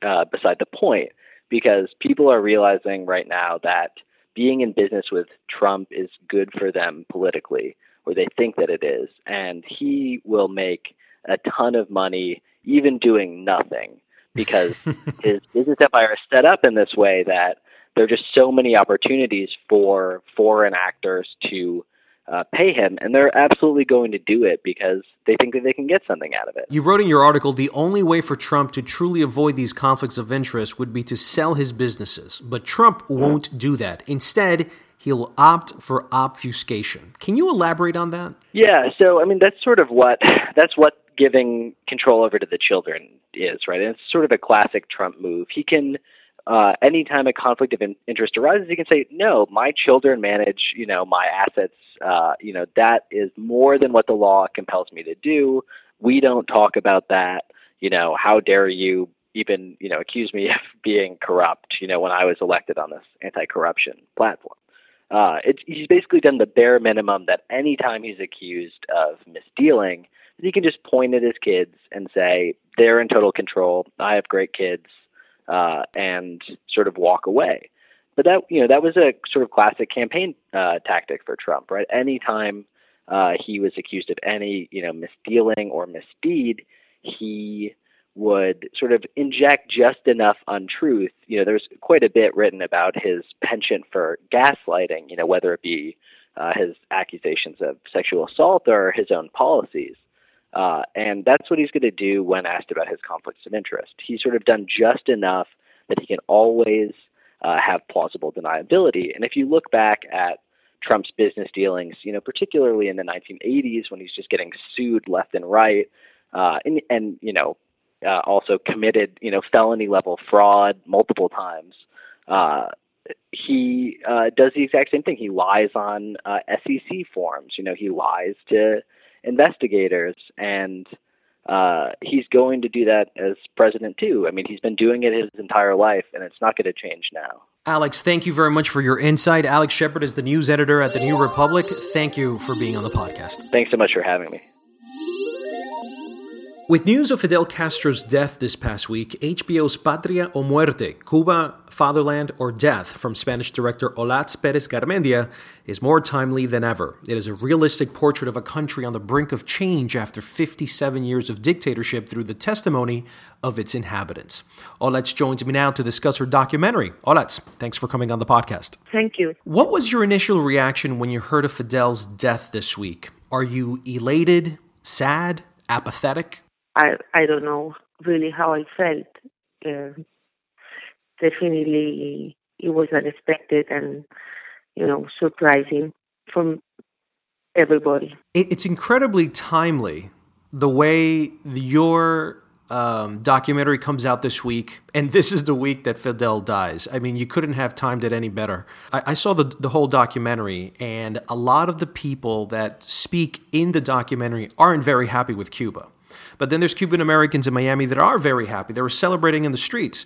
uh, 0.02 0.26
beside 0.32 0.58
the 0.60 0.66
point 0.66 1.10
because 1.50 1.90
people 2.00 2.32
are 2.32 2.42
realizing 2.42 3.06
right 3.06 3.28
now 3.28 3.60
that 3.64 3.92
being 4.34 4.62
in 4.62 4.72
business 4.72 5.06
with 5.12 5.28
Trump 5.50 5.90
is 5.92 6.10
good 6.28 6.50
for 6.58 6.72
them 6.72 7.06
politically, 7.12 7.76
or 8.06 8.14
they 8.14 8.28
think 8.38 8.56
that 8.58 8.70
it 8.70 8.84
is, 8.84 9.10
and 9.26 9.64
he 9.68 10.22
will 10.24 10.48
make 10.48 10.96
a 11.28 11.38
ton 11.58 11.76
of 11.76 11.90
money 11.90 12.42
even 12.64 12.98
doing 12.98 13.46
nothing 13.46 13.98
because 14.36 14.76
his 15.24 15.42
business 15.54 15.78
empire 15.82 16.14
is 16.14 16.20
set 16.34 16.46
up 16.46 16.62
in 16.66 16.76
this 16.76 16.94
way 16.96 17.24
that 17.26 17.58
there 17.96 18.06
are 18.06 18.08
just 18.08 18.24
so 18.36 18.52
many 18.52 18.76
opportunities 18.76 19.50
for 19.70 20.22
foreign 20.36 20.74
actors 20.74 21.28
to 21.50 21.86
uh, 22.32 22.44
pay 22.54 22.72
him, 22.72 22.98
and 23.02 23.14
they're 23.14 23.36
absolutely 23.38 23.84
going 23.84 24.12
to 24.12 24.18
do 24.18 24.46
it 24.46 24.62
because 24.64 25.04
they 25.28 25.36
think 25.42 25.54
that 25.54 25.64
they 25.64 25.74
can 25.74 25.88
get 25.88 26.02
something 26.08 26.32
out 26.34 26.48
of 26.48 26.56
it. 26.56 26.66
You 26.70 26.82
wrote 26.82 27.02
in 27.02 27.08
your 27.08 27.22
article 27.22 27.52
the 27.52 27.70
only 27.72 28.02
way 28.02 28.22
for 28.22 28.36
Trump 28.36 28.72
to 28.74 28.82
truly 28.82 29.22
avoid 29.22 29.56
these 29.58 29.74
conflicts 29.74 30.18
of 30.18 30.32
interest 30.32 30.80
would 30.80 30.94
be 30.94 31.04
to 31.04 31.18
sell 31.18 31.56
his 31.56 31.74
businesses, 31.74 32.40
but 32.40 32.66
Trump 32.66 33.08
won't 33.10 33.58
do 33.58 33.76
that. 33.78 34.08
Instead, 34.08 34.72
he'll 34.98 35.34
opt 35.38 35.82
for 35.82 36.08
obfuscation. 36.12 37.16
Can 37.20 37.36
you 37.36 37.50
elaborate 37.50 37.96
on 37.96 38.12
that? 38.12 38.34
Yeah, 38.52 38.90
so 39.02 39.22
I 39.22 39.26
mean 39.26 39.40
that's 39.40 39.62
sort 39.64 39.80
of 39.80 39.90
what 39.90 40.20
that's 40.56 40.78
what 40.78 40.94
giving 41.18 41.74
control 41.88 42.24
over 42.24 42.40
to 42.40 42.48
the 42.50 42.58
children 42.58 43.10
is, 43.34 43.62
right? 43.68 43.82
And 43.82 43.92
it's 43.92 44.00
sort 44.12 44.26
of 44.26 44.32
a 44.32 44.38
classic 44.38 44.90
Trump 44.90 45.22
move. 45.22 45.48
He 45.54 45.64
can, 45.64 45.98
uh, 46.48 46.74
anytime 46.82 47.28
a 47.28 47.34
conflict 47.34 47.74
of 47.74 47.82
in- 47.82 47.96
interest 48.08 48.38
arises, 48.38 48.68
he 48.68 48.76
can 48.76 48.86
say, 48.92 49.06
"No, 49.12 49.48
my 49.50 49.72
children 49.72 50.22
manage, 50.22 50.74
you 50.76 50.86
know, 50.86 51.06
my 51.06 51.26
assets. 51.26 51.76
Uh, 52.02 52.34
you 52.42 52.54
know, 52.54 52.66
that 52.76 53.06
is 53.12 53.32
more 53.38 53.78
than 53.78 53.94
what 53.94 54.08
the 54.08 54.14
law 54.14 54.48
compels 54.54 54.92
me 54.92 55.04
to 55.04 55.16
do. 55.16 55.64
We 56.00 56.20
don't 56.20 56.46
talk 56.46 56.76
about 56.76 57.08
that. 57.10 57.46
You 57.80 57.90
know, 57.90 58.16
how 58.22 58.40
dare 58.40 58.68
you 58.68 59.10
even, 59.36 59.78
you 59.80 59.90
know, 59.90 60.00
accuse 60.00 60.34
me 60.34 60.50
of 60.50 60.62
being 60.84 61.18
corrupt? 61.22 61.76
You 61.82 61.88
know, 61.88 62.00
when 62.00 62.12
I 62.12 62.26
was 62.26 62.38
elected 62.42 62.78
on 62.78 62.90
this 62.90 63.06
anti-corruption 63.22 63.94
platform." 64.18 64.58
Uh, 65.14 65.38
it's, 65.46 65.62
he's 65.68 65.86
basically 65.88 66.20
done 66.20 66.40
the 66.40 66.48
bare 66.48 66.80
minimum 66.80 67.26
that 67.28 67.42
anytime 67.52 68.02
he's 68.02 68.20
accused 68.20 68.84
of 68.94 69.20
misdealing, 69.28 70.06
he 70.42 70.52
can 70.52 70.64
just 70.64 70.84
point 70.84 71.14
at 71.14 71.22
his 71.22 71.36
kids 71.40 71.76
and 71.92 72.10
say 72.16 72.56
they're 72.78 73.00
in 73.00 73.08
total 73.08 73.32
control. 73.32 73.86
I 74.00 74.16
have 74.16 74.28
great 74.28 74.54
kids, 74.54 74.86
uh, 75.48 75.84
and 75.96 76.42
sort 76.68 76.88
of 76.88 76.98
walk 76.98 77.28
away. 77.28 77.70
But 78.16 78.26
that 78.26 78.42
you 78.50 78.62
know 78.62 78.68
that 78.68 78.84
was 78.84 78.98
a 78.98 79.14
sort 79.32 79.44
of 79.44 79.52
classic 79.52 79.90
campaign 79.94 80.36
uh, 80.52 80.80
tactic 80.86 81.22
for 81.26 81.36
Trump, 81.36 81.72
right? 81.72 81.88
Anytime 81.92 82.66
uh, 83.08 83.34
he 83.44 83.60
was 83.60 83.74
accused 83.78 84.10
of 84.10 84.18
any 84.24 84.68
you 84.72 84.82
know 84.82 84.92
misdealing 84.92 85.70
or 85.70 85.88
misdeed, 85.88 86.66
he 87.02 87.76
would 88.16 88.70
sort 88.78 88.92
of 88.92 89.04
inject 89.16 89.72
just 89.72 90.06
enough 90.06 90.38
untruth. 90.48 91.12
You 91.26 91.40
know, 91.40 91.46
there's 91.46 91.68
quite 91.82 92.04
a 92.04 92.10
bit 92.10 92.36
written 92.36 92.62
about 92.62 92.96
his 92.96 93.24
penchant 93.44 93.86
for 93.92 94.20
gaslighting. 94.32 95.10
You 95.10 95.18
know, 95.18 95.26
whether 95.26 95.54
it 95.54 95.62
be 95.62 95.98
uh, 96.38 96.52
his 96.56 96.76
accusations 96.92 97.58
of 97.62 97.78
sexual 97.92 98.28
assault 98.28 98.64
or 98.68 98.92
his 98.92 99.08
own 99.12 99.30
policies. 99.30 99.96
Uh, 100.54 100.84
and 100.96 101.26
that's 101.26 101.50
what 101.50 101.58
he's 101.58 101.72
going 101.72 101.82
to 101.82 101.92
do 101.92 102.24
when 102.24 102.46
asked 102.46 102.72
about 102.72 102.88
his 102.88 103.00
conflicts 103.08 103.46
of 103.48 103.54
interest. 103.54 103.94
He's 104.06 104.22
sort 104.22 104.36
of 104.36 104.46
done 104.46 104.68
just 104.68 105.10
enough 105.10 105.48
that 105.90 106.00
he 106.00 106.06
can 106.06 106.20
always 106.28 106.92
uh, 107.42 107.58
have 107.66 107.82
plausible 107.90 108.32
deniability. 108.32 109.16
And 109.16 109.24
if 109.24 109.36
you 109.36 109.50
look 109.50 109.72
back 109.72 110.04
at 110.12 110.40
Trump's 110.82 111.12
business 111.18 111.50
dealings, 111.54 111.96
you 112.04 112.14
know, 112.14 112.22
particularly 112.22 112.88
in 112.88 112.98
the 112.98 113.04
1980s 113.04 113.90
when 113.90 114.00
he's 114.00 114.14
just 114.16 114.30
getting 114.30 114.52
sued 114.76 115.08
left 115.08 115.34
and 115.34 115.50
right, 115.50 115.90
uh, 116.34 116.60
and, 116.66 116.82
and 116.90 117.18
you 117.22 117.34
know, 117.34 117.58
uh, 118.06 118.22
also 118.26 118.58
committed, 118.64 119.18
you 119.22 119.32
know, 119.32 119.42
felony 119.52 119.88
level 119.88 120.20
fraud 120.30 120.80
multiple 120.86 121.30
times. 121.30 121.76
Uh, 122.28 122.68
he 123.32 123.98
uh, 124.08 124.30
does 124.36 124.52
the 124.56 124.64
exact 124.64 124.92
same 124.92 125.04
thing. 125.04 125.18
He 125.18 125.30
lies 125.30 125.70
on 125.76 126.16
uh, 126.26 126.40
SEC 126.48 127.06
forms. 127.14 127.54
You 127.58 127.64
know, 127.64 127.76
he 127.78 127.90
lies 127.90 128.36
to 128.50 128.82
investigators, 129.24 130.16
and 130.38 130.88
uh, 131.48 131.90
he's 132.02 132.26
going 132.32 132.62
to 132.62 132.70
do 132.70 132.86
that 132.86 133.08
as 133.18 133.36
president 133.58 133.98
too. 133.98 134.26
I 134.28 134.32
mean, 134.32 134.46
he's 134.48 134.60
been 134.60 134.76
doing 134.76 135.04
it 135.04 135.14
his 135.14 135.30
entire 135.38 135.76
life, 135.76 136.06
and 136.14 136.24
it's 136.24 136.40
not 136.42 136.56
going 136.56 136.66
to 136.66 136.74
change 136.74 137.10
now. 137.14 137.42
Alex, 137.66 138.02
thank 138.02 138.26
you 138.26 138.34
very 138.34 138.52
much 138.52 138.70
for 138.70 138.82
your 138.82 139.00
insight. 139.00 139.46
Alex 139.46 139.74
Shepard 139.74 140.04
is 140.04 140.16
the 140.16 140.22
news 140.22 140.50
editor 140.50 140.82
at 140.82 140.94
the 140.94 141.00
New 141.00 141.22
Republic. 141.22 141.68
Thank 141.94 142.18
you 142.18 142.40
for 142.40 142.56
being 142.56 142.76
on 142.76 142.84
the 142.84 142.90
podcast. 142.90 143.50
Thanks 143.52 143.72
so 143.72 143.78
much 143.78 143.92
for 143.94 144.02
having 144.02 144.30
me. 144.32 144.42
With 146.70 146.86
news 146.86 147.12
of 147.12 147.20
Fidel 147.20 147.46
Castro's 147.46 148.06
death 148.06 148.40
this 148.40 148.56
past 148.56 148.88
week, 148.88 149.20
HBO's 149.20 149.76
Patria 149.76 150.32
o 150.34 150.44
Muerte, 150.44 150.94
Cuba, 150.94 151.56
Fatherland, 151.70 152.32
or 152.38 152.54
Death 152.54 152.88
from 152.88 153.16
Spanish 153.16 153.52
director 153.52 153.90
Olatz 153.90 154.42
Perez 154.42 154.70
Garmendia 154.70 155.30
is 155.66 155.82
more 155.82 156.00
timely 156.00 156.46
than 156.46 156.64
ever. 156.64 156.96
It 157.06 157.18
is 157.18 157.28
a 157.28 157.34
realistic 157.34 157.94
portrait 157.94 158.30
of 158.30 158.38
a 158.38 158.42
country 158.42 158.86
on 158.86 158.94
the 158.94 159.02
brink 159.02 159.34
of 159.34 159.46
change 159.46 159.98
after 159.98 160.22
57 160.22 161.04
years 161.04 161.30
of 161.30 161.42
dictatorship 161.42 162.08
through 162.08 162.24
the 162.24 162.34
testimony 162.34 163.04
of 163.44 163.60
its 163.60 163.76
inhabitants. 163.76 164.46
Olatz 164.80 165.14
joins 165.14 165.46
me 165.46 165.52
now 165.52 165.70
to 165.70 165.84
discuss 165.84 166.16
her 166.16 166.26
documentary. 166.26 166.92
Olatz, 167.06 167.42
thanks 167.60 167.76
for 167.76 167.90
coming 167.90 168.10
on 168.10 168.20
the 168.20 168.26
podcast. 168.26 168.78
Thank 168.90 169.20
you. 169.20 169.36
What 169.44 169.70
was 169.70 169.92
your 169.92 170.02
initial 170.02 170.40
reaction 170.40 170.98
when 170.98 171.10
you 171.10 171.20
heard 171.20 171.44
of 171.44 171.52
Fidel's 171.52 172.06
death 172.06 172.52
this 172.54 172.78
week? 172.78 173.10
Are 173.34 173.44
you 173.44 173.82
elated, 173.86 174.60
sad, 174.82 175.44
apathetic? 175.68 176.40
I 176.76 176.98
I 177.14 177.26
don't 177.26 177.44
know 177.44 177.76
really 178.06 178.32
how 178.32 178.54
I 178.54 178.64
felt. 178.76 179.08
Uh, 179.66 180.02
definitely, 181.22 182.36
it 182.60 182.70
was 182.70 182.90
unexpected 182.94 183.68
and 183.70 184.06
you 184.76 184.88
know 184.88 185.08
surprising 185.20 185.94
from 186.32 186.62
everybody. 187.56 188.16
It's 188.34 188.66
incredibly 188.66 189.30
timely 189.30 190.10
the 190.52 190.70
way 190.70 191.32
your 191.46 192.44
um, 192.70 193.22
documentary 193.22 193.78
comes 193.78 194.06
out 194.06 194.22
this 194.22 194.44
week, 194.44 194.82
and 194.94 195.12
this 195.12 195.32
is 195.32 195.44
the 195.44 195.54
week 195.54 195.84
that 195.84 195.98
Fidel 195.98 196.42
dies. 196.42 196.88
I 196.92 197.00
mean, 197.00 197.16
you 197.16 197.28
couldn't 197.28 197.54
have 197.54 197.76
timed 197.76 198.04
it 198.04 198.12
any 198.12 198.30
better. 198.30 198.66
I, 198.92 199.04
I, 199.08 199.14
saw 199.14 199.34
the 199.34 199.44
the 199.44 199.70
whole 199.70 199.88
documentary, 199.88 200.74
and 200.80 201.20
a 201.30 201.36
lot 201.36 201.70
of 201.70 201.80
the 201.80 201.88
people 201.88 202.48
that 202.48 202.82
speak 202.84 203.44
in 203.52 203.74
the 203.74 203.82
documentary 203.82 204.50
aren't 204.58 204.84
very 204.84 205.08
happy 205.08 205.34
with 205.34 205.52
Cuba. 205.52 205.90
But 206.38 206.50
then 206.50 206.60
there's 206.60 206.74
Cuban 206.74 207.02
Americans 207.02 207.48
in 207.48 207.54
Miami 207.54 207.86
that 207.86 207.98
are 207.98 208.18
very 208.18 208.48
happy. 208.48 208.74
They 208.74 208.82
were 208.82 208.90
celebrating 208.90 209.46
in 209.46 209.52
the 209.52 209.58
streets. 209.58 210.06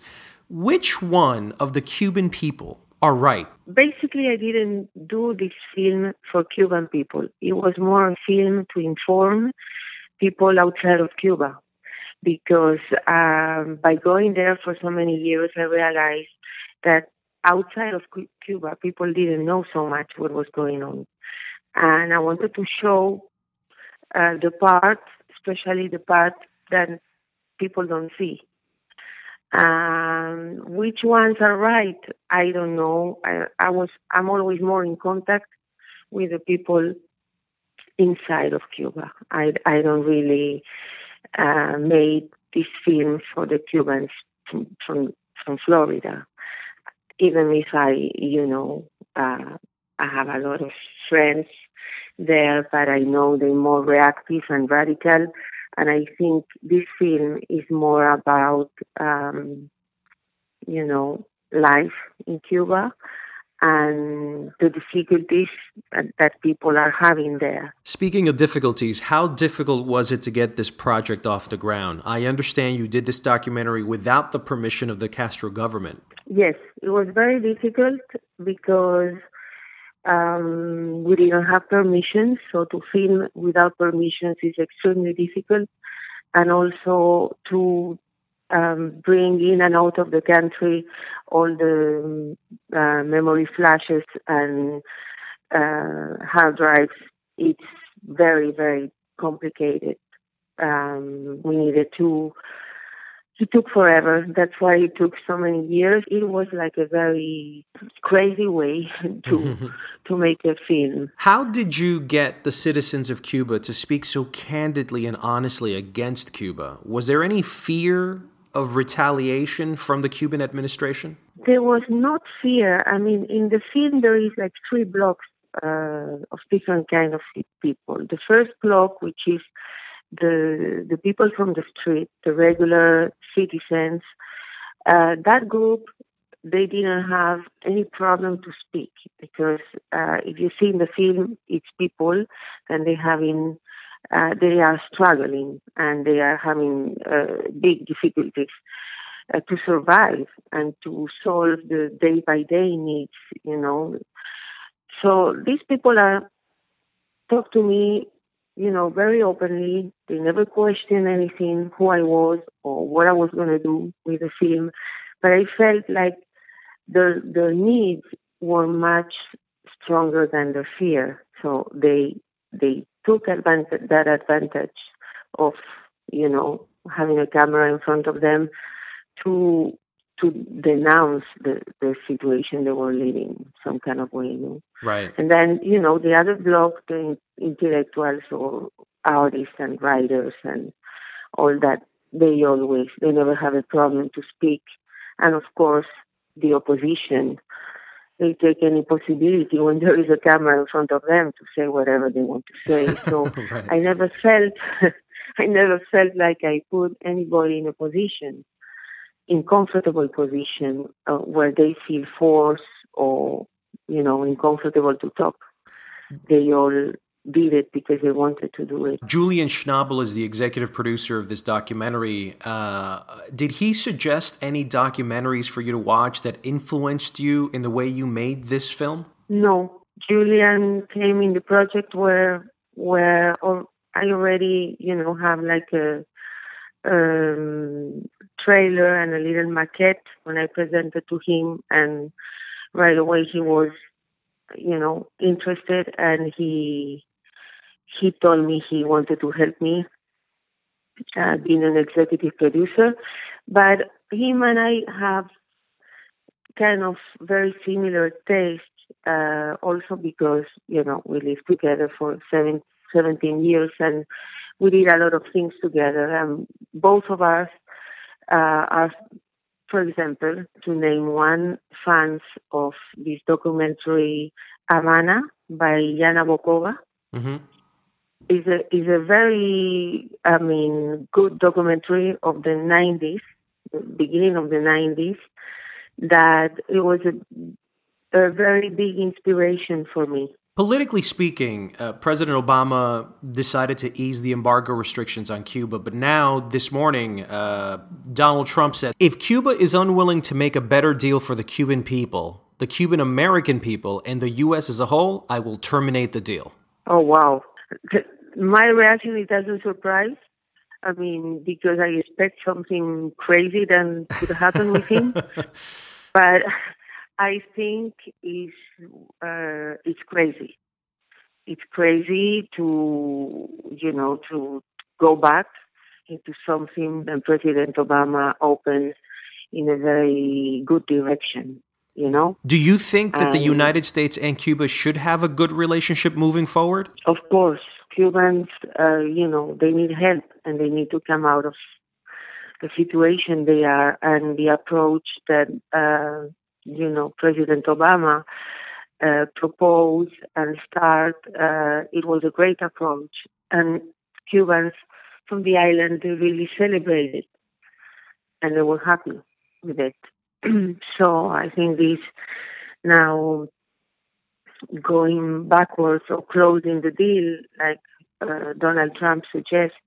Which 0.49 1.01
one 1.01 1.53
of 1.59 1.73
the 1.73 1.81
Cuban 1.81 2.29
people 2.29 2.79
are 3.01 3.15
right? 3.15 3.47
Basically, 3.71 4.27
I 4.31 4.37
didn't 4.37 4.89
do 5.07 5.35
this 5.37 5.51
film 5.75 6.13
for 6.31 6.43
Cuban 6.43 6.87
people. 6.87 7.27
It 7.41 7.53
was 7.53 7.73
more 7.77 8.09
a 8.09 8.15
film 8.27 8.65
to 8.73 8.79
inform 8.79 9.51
people 10.19 10.59
outside 10.59 10.99
of 10.99 11.09
Cuba. 11.19 11.59
Because 12.23 12.79
um, 13.07 13.79
by 13.81 13.95
going 13.95 14.33
there 14.33 14.59
for 14.63 14.75
so 14.81 14.89
many 14.89 15.15
years, 15.15 15.51
I 15.55 15.61
realized 15.61 16.29
that 16.83 17.09
outside 17.43 17.93
of 17.93 18.01
Cuba, 18.45 18.75
people 18.81 19.11
didn't 19.13 19.45
know 19.45 19.63
so 19.73 19.87
much 19.87 20.11
what 20.17 20.31
was 20.31 20.47
going 20.53 20.81
on. 20.81 21.05
And 21.75 22.13
I 22.13 22.19
wanted 22.19 22.55
to 22.55 22.65
show 22.81 23.21
uh, 24.15 24.33
the 24.41 24.51
part, 24.51 24.99
especially 25.47 25.87
the 25.87 25.99
part 25.99 26.33
that 26.71 26.89
people 27.59 27.85
don't 27.85 28.11
see. 28.17 28.41
Um, 29.57 30.61
which 30.67 30.99
ones 31.03 31.37
are 31.39 31.57
right? 31.57 31.99
I 32.29 32.51
don't 32.51 32.75
know. 32.75 33.19
I, 33.23 33.45
I 33.59 33.69
was 33.69 33.89
I'm 34.11 34.29
always 34.29 34.61
more 34.61 34.83
in 34.83 34.97
contact 34.97 35.47
with 36.11 36.31
the 36.31 36.39
people 36.39 36.93
inside 37.97 38.53
of 38.53 38.61
Cuba. 38.75 39.11
I 39.31 39.53
I 39.65 39.81
don't 39.81 40.05
really 40.05 40.63
uh, 41.37 41.77
made 41.79 42.29
this 42.53 42.65
film 42.85 43.21
for 43.33 43.45
the 43.45 43.59
Cubans 43.71 44.09
from 44.51 44.75
from, 44.85 45.13
from 45.45 45.57
Florida, 45.65 46.27
even 47.19 47.51
if 47.51 47.67
I 47.73 48.09
you 48.15 48.45
know 48.45 48.85
uh, 49.15 49.57
I 49.97 50.07
have 50.07 50.27
a 50.27 50.39
lot 50.39 50.61
of 50.61 50.71
friends 51.09 51.47
there, 52.17 52.67
but 52.71 52.89
I 52.89 52.99
know 52.99 53.37
they're 53.37 53.53
more 53.53 53.83
reactive 53.83 54.43
and 54.49 54.69
radical 54.69 55.27
and 55.77 55.89
I 55.91 56.05
think 56.17 56.45
this 56.63 56.85
film 56.99 57.39
is 57.49 57.63
more 57.69 58.09
about, 58.09 58.71
um, 58.99 59.69
you 60.65 60.85
know, 60.85 61.25
life 61.51 61.93
in 62.25 62.41
Cuba 62.49 62.91
and 63.61 64.51
the 64.59 64.69
difficulties 64.69 65.47
that 66.19 66.41
people 66.41 66.77
are 66.77 66.93
having 66.99 67.37
there. 67.39 67.73
Speaking 67.83 68.27
of 68.27 68.37
difficulties, 68.37 69.01
how 69.01 69.27
difficult 69.27 69.85
was 69.85 70.11
it 70.11 70.21
to 70.23 70.31
get 70.31 70.55
this 70.55 70.69
project 70.69 71.25
off 71.25 71.49
the 71.49 71.57
ground? 71.57 72.01
I 72.05 72.25
understand 72.25 72.77
you 72.77 72.87
did 72.87 73.05
this 73.05 73.19
documentary 73.19 73.83
without 73.83 74.31
the 74.31 74.39
permission 74.39 74.89
of 74.89 74.99
the 74.99 75.09
Castro 75.09 75.49
government. 75.49 76.03
Yes, 76.27 76.55
it 76.81 76.89
was 76.89 77.07
very 77.13 77.39
difficult 77.39 78.01
because 78.43 79.13
um, 80.07 81.03
we 81.03 81.15
didn't 81.15 81.45
have 81.45 81.69
permissions, 81.69 82.37
so 82.51 82.65
to 82.65 82.81
film 82.91 83.27
without 83.35 83.77
permissions 83.77 84.37
is 84.41 84.55
extremely 84.57 85.13
difficult, 85.13 85.69
and 86.33 86.51
also 86.51 87.35
to 87.49 87.99
um, 88.49 89.01
bring 89.03 89.41
in 89.41 89.61
and 89.61 89.75
out 89.75 89.99
of 89.99 90.11
the 90.11 90.21
country 90.21 90.85
all 91.27 91.53
the 91.55 92.37
uh, 92.73 93.03
memory 93.03 93.47
flashes 93.55 94.03
and 94.27 94.81
uh, 95.53 96.23
hard 96.25 96.57
drives. 96.57 96.97
It's 97.37 97.59
very, 98.05 98.51
very 98.51 98.91
complicated. 99.19 99.97
Um, 100.59 101.41
we 101.43 101.57
needed 101.57 101.87
to 101.97 102.33
it 103.39 103.51
took 103.51 103.69
forever. 103.69 104.25
That's 104.35 104.53
why 104.59 104.75
it 104.75 104.95
took 104.95 105.13
so 105.25 105.37
many 105.37 105.65
years. 105.67 106.03
It 106.07 106.27
was 106.27 106.47
like 106.51 106.73
a 106.77 106.85
very 106.85 107.65
crazy 108.01 108.47
way 108.47 108.89
to 109.29 109.71
to 110.07 110.17
make 110.17 110.39
a 110.45 110.55
film. 110.67 111.11
How 111.17 111.43
did 111.43 111.77
you 111.77 111.99
get 111.99 112.43
the 112.43 112.51
citizens 112.51 113.09
of 113.09 113.21
Cuba 113.21 113.59
to 113.59 113.73
speak 113.73 114.05
so 114.05 114.25
candidly 114.25 115.05
and 115.05 115.17
honestly 115.17 115.75
against 115.75 116.33
Cuba? 116.33 116.79
Was 116.83 117.07
there 117.07 117.23
any 117.23 117.41
fear 117.41 118.21
of 118.53 118.75
retaliation 118.75 119.75
from 119.75 120.01
the 120.01 120.09
Cuban 120.09 120.41
administration? 120.41 121.17
There 121.45 121.61
was 121.61 121.83
not 121.89 122.21
fear. 122.41 122.81
I 122.87 122.97
mean, 122.97 123.25
in 123.29 123.49
the 123.49 123.61
film 123.71 124.01
there 124.01 124.17
is 124.17 124.31
like 124.37 124.53
three 124.69 124.83
blocks 124.83 125.25
uh, 125.61 126.17
of 126.31 126.39
different 126.49 126.89
kind 126.89 127.13
of 127.13 127.21
people. 127.61 127.97
The 127.97 128.17
first 128.27 128.51
block, 128.63 129.01
which 129.01 129.21
is 129.27 129.41
the 130.11 130.85
the 130.89 130.97
people 130.97 131.29
from 131.35 131.53
the 131.53 131.63
street, 131.79 132.09
the 132.23 132.33
regular 132.33 133.11
citizens, 133.35 134.01
uh, 134.85 135.15
that 135.25 135.47
group 135.47 135.85
they 136.43 136.65
didn't 136.65 137.09
have 137.09 137.39
any 137.65 137.83
problem 137.83 138.37
to 138.41 138.51
speak 138.65 138.91
because 139.19 139.59
uh, 139.91 140.17
if 140.25 140.39
you 140.39 140.49
see 140.59 140.67
in 140.69 140.77
the 140.77 140.87
film, 140.95 141.37
it's 141.47 141.65
people 141.77 142.25
and 142.69 142.85
they 142.85 142.95
having 142.95 143.57
uh, 144.15 144.29
they 144.39 144.59
are 144.59 144.81
struggling 144.93 145.59
and 145.75 146.05
they 146.05 146.19
are 146.19 146.37
having 146.37 146.95
uh, 147.05 147.49
big 147.59 147.85
difficulties 147.85 148.47
uh, 149.33 149.39
to 149.49 149.57
survive 149.65 150.27
and 150.51 150.73
to 150.83 151.07
solve 151.23 151.59
the 151.67 151.95
day 151.99 152.23
by 152.25 152.43
day 152.43 152.75
needs, 152.75 153.11
you 153.43 153.57
know. 153.57 153.97
So 155.01 155.35
these 155.45 155.59
people 155.67 155.99
are 155.99 156.29
talk 157.29 157.51
to 157.51 157.61
me 157.61 158.07
you 158.57 158.71
know, 158.71 158.89
very 158.89 159.21
openly. 159.21 159.93
They 160.07 160.15
never 160.15 160.43
questioned 160.45 161.07
anything, 161.07 161.71
who 161.77 161.89
I 161.89 162.01
was 162.01 162.39
or 162.63 162.87
what 162.87 163.07
I 163.07 163.13
was 163.13 163.29
going 163.29 163.49
to 163.49 163.59
do 163.59 163.93
with 164.03 164.21
the 164.21 164.31
film. 164.41 164.71
But 165.21 165.31
I 165.31 165.43
felt 165.57 165.83
like 165.87 166.15
their 166.87 167.21
their 167.23 167.53
needs 167.53 168.03
were 168.41 168.67
much 168.67 169.13
stronger 169.81 170.27
than 170.31 170.53
their 170.53 170.67
fear. 170.79 171.23
So 171.41 171.69
they 171.73 172.15
they 172.51 172.85
took 173.05 173.27
advantage 173.27 173.89
that 173.89 174.07
advantage 174.07 174.79
of 175.37 175.53
you 176.11 176.27
know 176.27 176.67
having 176.95 177.19
a 177.19 177.27
camera 177.27 177.71
in 177.71 177.79
front 177.79 178.07
of 178.07 178.21
them 178.21 178.49
to 179.23 179.77
to 180.21 180.31
denounce 180.31 181.23
the, 181.43 181.61
the 181.79 181.95
situation 182.07 182.63
they 182.63 182.71
were 182.71 182.93
living 182.93 183.51
some 183.63 183.79
kind 183.79 183.99
of 183.99 184.11
way, 184.11 184.25
you 184.25 184.37
know. 184.37 184.61
Right. 184.83 185.11
And 185.17 185.29
then, 185.29 185.59
you 185.63 185.79
know, 185.79 185.99
the 185.99 186.15
other 186.15 186.35
block, 186.35 186.73
the 186.87 187.17
intellectuals 187.39 188.23
or 188.31 188.69
artists 189.05 189.55
and 189.59 189.81
writers 189.81 190.33
and 190.43 190.73
all 191.37 191.57
that, 191.61 191.81
they 192.13 192.43
always, 192.43 192.87
they 192.99 193.11
never 193.11 193.35
have 193.35 193.53
a 193.53 193.63
problem 193.63 194.09
to 194.15 194.21
speak. 194.35 194.63
And 195.19 195.35
of 195.35 195.43
course, 195.55 195.87
the 196.35 196.53
opposition, 196.53 197.37
they 198.19 198.33
take 198.33 198.57
any 198.63 198.83
possibility 198.83 199.47
when 199.59 199.79
there 199.79 199.99
is 199.99 200.09
a 200.09 200.17
camera 200.17 200.59
in 200.59 200.67
front 200.67 200.91
of 200.91 201.03
them 201.07 201.31
to 201.37 201.45
say 201.55 201.67
whatever 201.67 202.09
they 202.09 202.21
want 202.21 202.45
to 202.47 202.71
say. 202.71 203.01
So 203.09 203.25
right. 203.51 203.65
I 203.71 203.77
never 203.77 204.11
felt, 204.21 204.53
I 205.37 205.45
never 205.45 205.79
felt 205.91 206.15
like 206.15 206.39
I 206.43 206.61
put 206.71 206.97
anybody 207.05 207.59
in 207.59 207.67
a 207.67 207.73
position 207.73 208.43
in 209.27 209.43
comfortable 209.43 210.07
position 210.07 210.85
uh, 211.05 211.17
where 211.17 211.51
they 211.51 211.75
feel 211.87 212.03
forced 212.17 212.63
or 212.93 213.47
you 213.87 214.03
know 214.03 214.23
uncomfortable 214.23 214.95
to 214.95 215.09
talk. 215.17 215.35
They 216.29 216.53
all 216.53 216.93
did 217.29 217.53
it 217.53 217.71
because 217.73 217.99
they 218.01 218.11
wanted 218.11 218.53
to 218.53 218.65
do 218.65 218.85
it. 218.85 218.99
Julian 219.05 219.49
Schnabel 219.49 220.01
is 220.01 220.13
the 220.13 220.23
executive 220.23 220.73
producer 220.73 221.17
of 221.17 221.27
this 221.27 221.41
documentary. 221.41 222.35
Uh, 222.45 223.01
did 223.35 223.53
he 223.53 223.73
suggest 223.73 224.37
any 224.41 224.63
documentaries 224.63 225.49
for 225.49 225.59
you 225.59 225.73
to 225.73 225.77
watch 225.77 226.21
that 226.21 226.37
influenced 226.43 227.19
you 227.19 227.49
in 227.53 227.63
the 227.63 227.69
way 227.69 227.85
you 227.85 228.07
made 228.07 228.45
this 228.45 228.71
film? 228.71 229.05
No, 229.27 229.81
Julian 230.09 230.87
came 230.93 231.21
in 231.21 231.33
the 231.33 231.41
project 231.41 231.93
where 231.93 232.51
where 232.75 233.37
or 233.43 233.65
I 233.93 234.05
already 234.05 234.77
you 234.79 234.95
know 234.95 235.13
have 235.15 235.39
like 235.41 235.67
a 235.73 236.05
um, 236.85 238.07
trailer 238.43 238.99
and 239.01 239.13
a 239.13 239.19
little 239.19 239.51
maquette 239.51 240.05
when 240.23 240.37
I 240.37 240.47
presented 240.47 241.03
to 241.09 241.19
him, 241.25 241.63
and 241.69 242.11
right 242.73 242.97
away 242.97 243.25
he 243.31 243.39
was, 243.39 243.69
you 244.55 244.77
know, 244.77 245.07
interested, 245.19 245.93
and 245.97 246.33
he 246.37 247.03
he 247.99 248.11
told 248.21 248.45
me 248.45 248.61
he 248.69 248.83
wanted 248.83 249.21
to 249.21 249.31
help 249.31 249.59
me 249.61 249.85
uh, 251.15 251.37
being 251.37 251.63
an 251.63 251.77
executive 251.77 252.37
producer, 252.37 252.95
but 253.47 253.91
him 254.11 254.41
and 254.43 254.59
I 254.59 254.81
have 254.99 255.25
kind 256.57 256.83
of 256.83 256.95
very 257.21 257.55
similar 257.65 258.11
tastes, 258.27 258.65
uh, 259.05 259.55
also 259.61 259.95
because 260.01 260.45
you 260.67 260.83
know 260.83 261.01
we 261.05 261.21
lived 261.21 261.43
together 261.49 261.89
for 261.97 262.17
seven, 262.31 262.61
17 262.93 263.43
years 263.43 263.71
and 263.79 264.05
we 264.59 264.69
did 264.71 264.87
a 264.91 264.97
lot 264.97 265.13
of 265.13 265.23
things 265.31 265.53
together. 265.61 266.15
And 266.15 266.47
both 266.73 267.03
of 267.09 267.21
us 267.21 267.49
are, 268.35 268.91
for 269.69 269.81
example, 269.81 270.45
to 270.63 270.75
name 270.75 271.07
one, 271.07 271.59
fans 271.85 272.21
of 272.51 272.73
this 272.97 273.19
documentary 273.27 274.33
Havana 274.71 275.21
by 275.49 275.81
Jana 275.97 276.25
Bokova. 276.25 276.75
Mm-hmm. 277.15 277.37
Is 278.29 278.45
a 278.47 278.75
is 278.75 278.87
a 278.87 278.99
very 279.05 280.09
I 280.25 280.37
mean 280.39 281.07
good 281.13 281.39
documentary 281.39 282.17
of 282.21 282.43
the 282.43 282.49
90s, 282.49 283.21
the 283.71 283.79
beginning 283.79 284.35
of 284.35 284.49
the 284.49 284.57
90s. 284.57 285.17
That 285.99 286.59
it 286.67 286.81
was 286.81 286.99
a, 287.05 288.17
a 288.17 288.31
very 288.31 288.69
big 288.69 288.99
inspiration 288.99 289.85
for 289.93 290.05
me. 290.05 290.35
Politically 290.57 291.03
speaking, 291.03 291.75
uh, 291.77 291.93
President 291.93 292.35
Obama 292.35 293.13
decided 293.31 293.77
to 293.77 293.95
ease 293.95 294.23
the 294.23 294.31
embargo 294.31 294.73
restrictions 294.73 295.29
on 295.29 295.43
Cuba, 295.43 295.77
but 295.77 295.93
now, 295.93 296.39
this 296.39 296.71
morning, 296.71 297.23
uh, 297.25 297.77
Donald 298.11 298.47
Trump 298.47 298.75
said 298.75 298.95
if 298.99 299.19
Cuba 299.19 299.51
is 299.51 299.75
unwilling 299.75 300.19
to 300.23 300.33
make 300.33 300.55
a 300.55 300.61
better 300.61 300.95
deal 300.95 301.19
for 301.19 301.35
the 301.35 301.43
Cuban 301.43 301.83
people, 301.83 302.43
the 302.57 302.65
Cuban 302.65 302.99
American 302.99 303.59
people, 303.59 304.01
and 304.03 304.19
the 304.19 304.31
U.S. 304.31 304.67
as 304.67 304.79
a 304.79 304.87
whole, 304.87 305.27
I 305.29 305.37
will 305.37 305.59
terminate 305.59 306.13
the 306.13 306.21
deal. 306.21 306.53
Oh, 306.87 307.01
wow. 307.01 307.43
My 308.35 308.65
reaction, 308.65 309.15
it 309.15 309.29
doesn't 309.29 309.61
surprise. 309.61 310.17
I 310.81 310.93
mean, 310.93 311.43
because 311.45 311.77
I 311.79 311.89
expect 311.89 312.39
something 312.43 313.11
crazy 313.17 313.65
that 313.65 314.07
could 314.09 314.31
happen 314.31 314.71
with 314.71 314.85
him. 314.85 315.11
but 316.13 316.41
I 317.19 317.41
think 317.55 317.93
it's, 318.21 318.53
uh, 319.21 319.81
it's 319.85 319.99
crazy. 320.05 320.57
It's 321.45 321.61
crazy 321.71 322.49
to, 322.57 323.47
you 323.71 323.91
know, 323.93 324.19
to 324.29 324.61
go 324.99 325.15
back 325.15 325.47
into 326.09 326.33
something 326.45 327.05
that 327.05 327.23
President 327.23 327.75
Obama 327.77 328.33
opened 328.41 328.93
in 329.51 329.69
a 329.69 329.77
very 329.77 330.63
good 330.65 330.85
direction. 330.85 331.63
You 331.95 332.11
know. 332.11 332.37
Do 332.45 332.57
you 332.57 332.77
think 332.77 333.15
that 333.15 333.31
the 333.31 333.39
United 333.39 333.83
States 333.83 334.19
and 334.19 334.37
Cuba 334.37 334.67
should 334.67 334.97
have 334.97 335.23
a 335.23 335.27
good 335.27 335.51
relationship 335.51 336.15
moving 336.15 336.45
forward? 336.45 336.89
Of 337.07 337.15
course, 337.31 337.61
Cubans, 337.95 338.49
uh, 338.79 338.99
you 338.99 339.27
know, 339.27 339.57
they 339.59 339.71
need 339.71 339.89
help 339.91 340.23
and 340.45 340.59
they 340.59 340.69
need 340.69 340.91
to 340.91 340.99
come 340.99 341.25
out 341.25 341.45
of 341.47 341.55
the 342.61 342.69
situation 342.77 343.45
they 343.45 343.63
are 343.63 343.97
and 344.03 344.37
the 344.37 344.49
approach 344.49 345.07
that 345.27 345.47
uh, 345.73 346.31
you 346.67 346.89
know 346.89 347.13
President 347.17 347.65
Obama 347.65 348.23
uh, 349.05 349.25
proposed 349.35 350.15
and 350.35 350.57
started, 350.69 351.15
Uh, 351.39 351.83
it 351.91 352.05
was 352.05 352.23
a 352.23 352.31
great 352.31 352.61
approach, 352.61 353.15
and 353.51 353.81
Cubans 354.29 354.73
from 355.27 355.43
the 355.43 355.57
island 355.57 356.01
they 356.01 356.09
really 356.09 356.49
celebrated, 356.57 357.25
and 358.41 358.55
they 358.55 358.61
were 358.61 358.81
happy 358.83 359.19
with 359.63 359.79
it. 359.79 359.95
so 360.97 361.27
I 361.27 361.49
think 361.55 361.77
this 361.77 361.99
now 362.83 363.47
going 364.81 365.47
backwards 365.47 366.05
or 366.09 366.23
closing 366.23 366.81
the 366.81 366.91
deal, 366.91 367.37
like 367.59 367.79
uh, 368.21 368.53
Donald 368.57 368.95
Trump 368.95 369.23
suggests, 369.31 369.77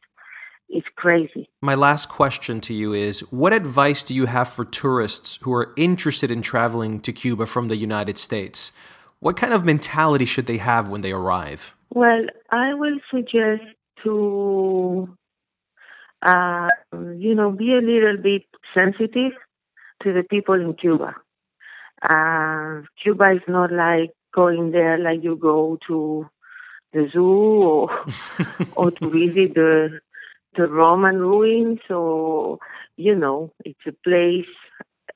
is 0.73 0.85
crazy. 0.97 1.49
My 1.61 1.75
last 1.75 2.09
question 2.09 2.61
to 2.63 2.75
you 2.75 2.93
is 2.93 3.21
What 3.33 3.53
advice 3.53 4.03
do 4.05 4.15
you 4.15 4.27
have 4.27 4.49
for 4.49 4.65
tourists 4.65 5.39
who 5.43 5.53
are 5.53 5.73
interested 5.77 6.31
in 6.31 6.43
traveling 6.43 7.01
to 7.01 7.13
Cuba 7.13 7.47
from 7.47 7.69
the 7.69 7.77
United 7.77 8.19
States? 8.19 8.73
What 9.21 9.37
kind 9.37 9.53
of 9.53 9.65
mentality 9.65 10.25
should 10.25 10.47
they 10.47 10.57
have 10.59 10.89
when 10.89 11.03
they 11.03 11.13
arrive? 11.13 11.75
Well, 11.91 12.27
I 12.51 12.75
will 12.75 12.99
suggest 13.11 13.63
to, 14.05 15.17
uh, 16.23 16.69
you 16.93 17.35
know, 17.35 17.51
be 17.51 17.75
a 17.75 17.81
little 17.81 18.17
bit 18.17 18.43
sensitive 18.73 19.33
to 20.03 20.13
the 20.13 20.23
people 20.23 20.55
in 20.55 20.75
Cuba. 20.75 21.17
Uh, 22.03 22.83
Cuba 23.03 23.33
is 23.33 23.43
not 23.47 23.71
like 23.73 24.13
going 24.35 24.71
there 24.71 24.97
like 24.97 25.23
you 25.23 25.37
go 25.37 25.79
to 25.87 26.27
the 26.93 27.09
zoo 27.13 27.63
or 27.63 28.07
or 28.77 28.91
to 28.91 29.11
visit 29.11 29.55
the 29.55 30.01
the 30.57 30.67
Roman 30.67 31.19
ruins 31.19 31.81
or 31.89 32.59
you 32.97 33.15
know 33.15 33.53
it's 33.65 33.87
a 33.87 33.93
place 33.93 34.47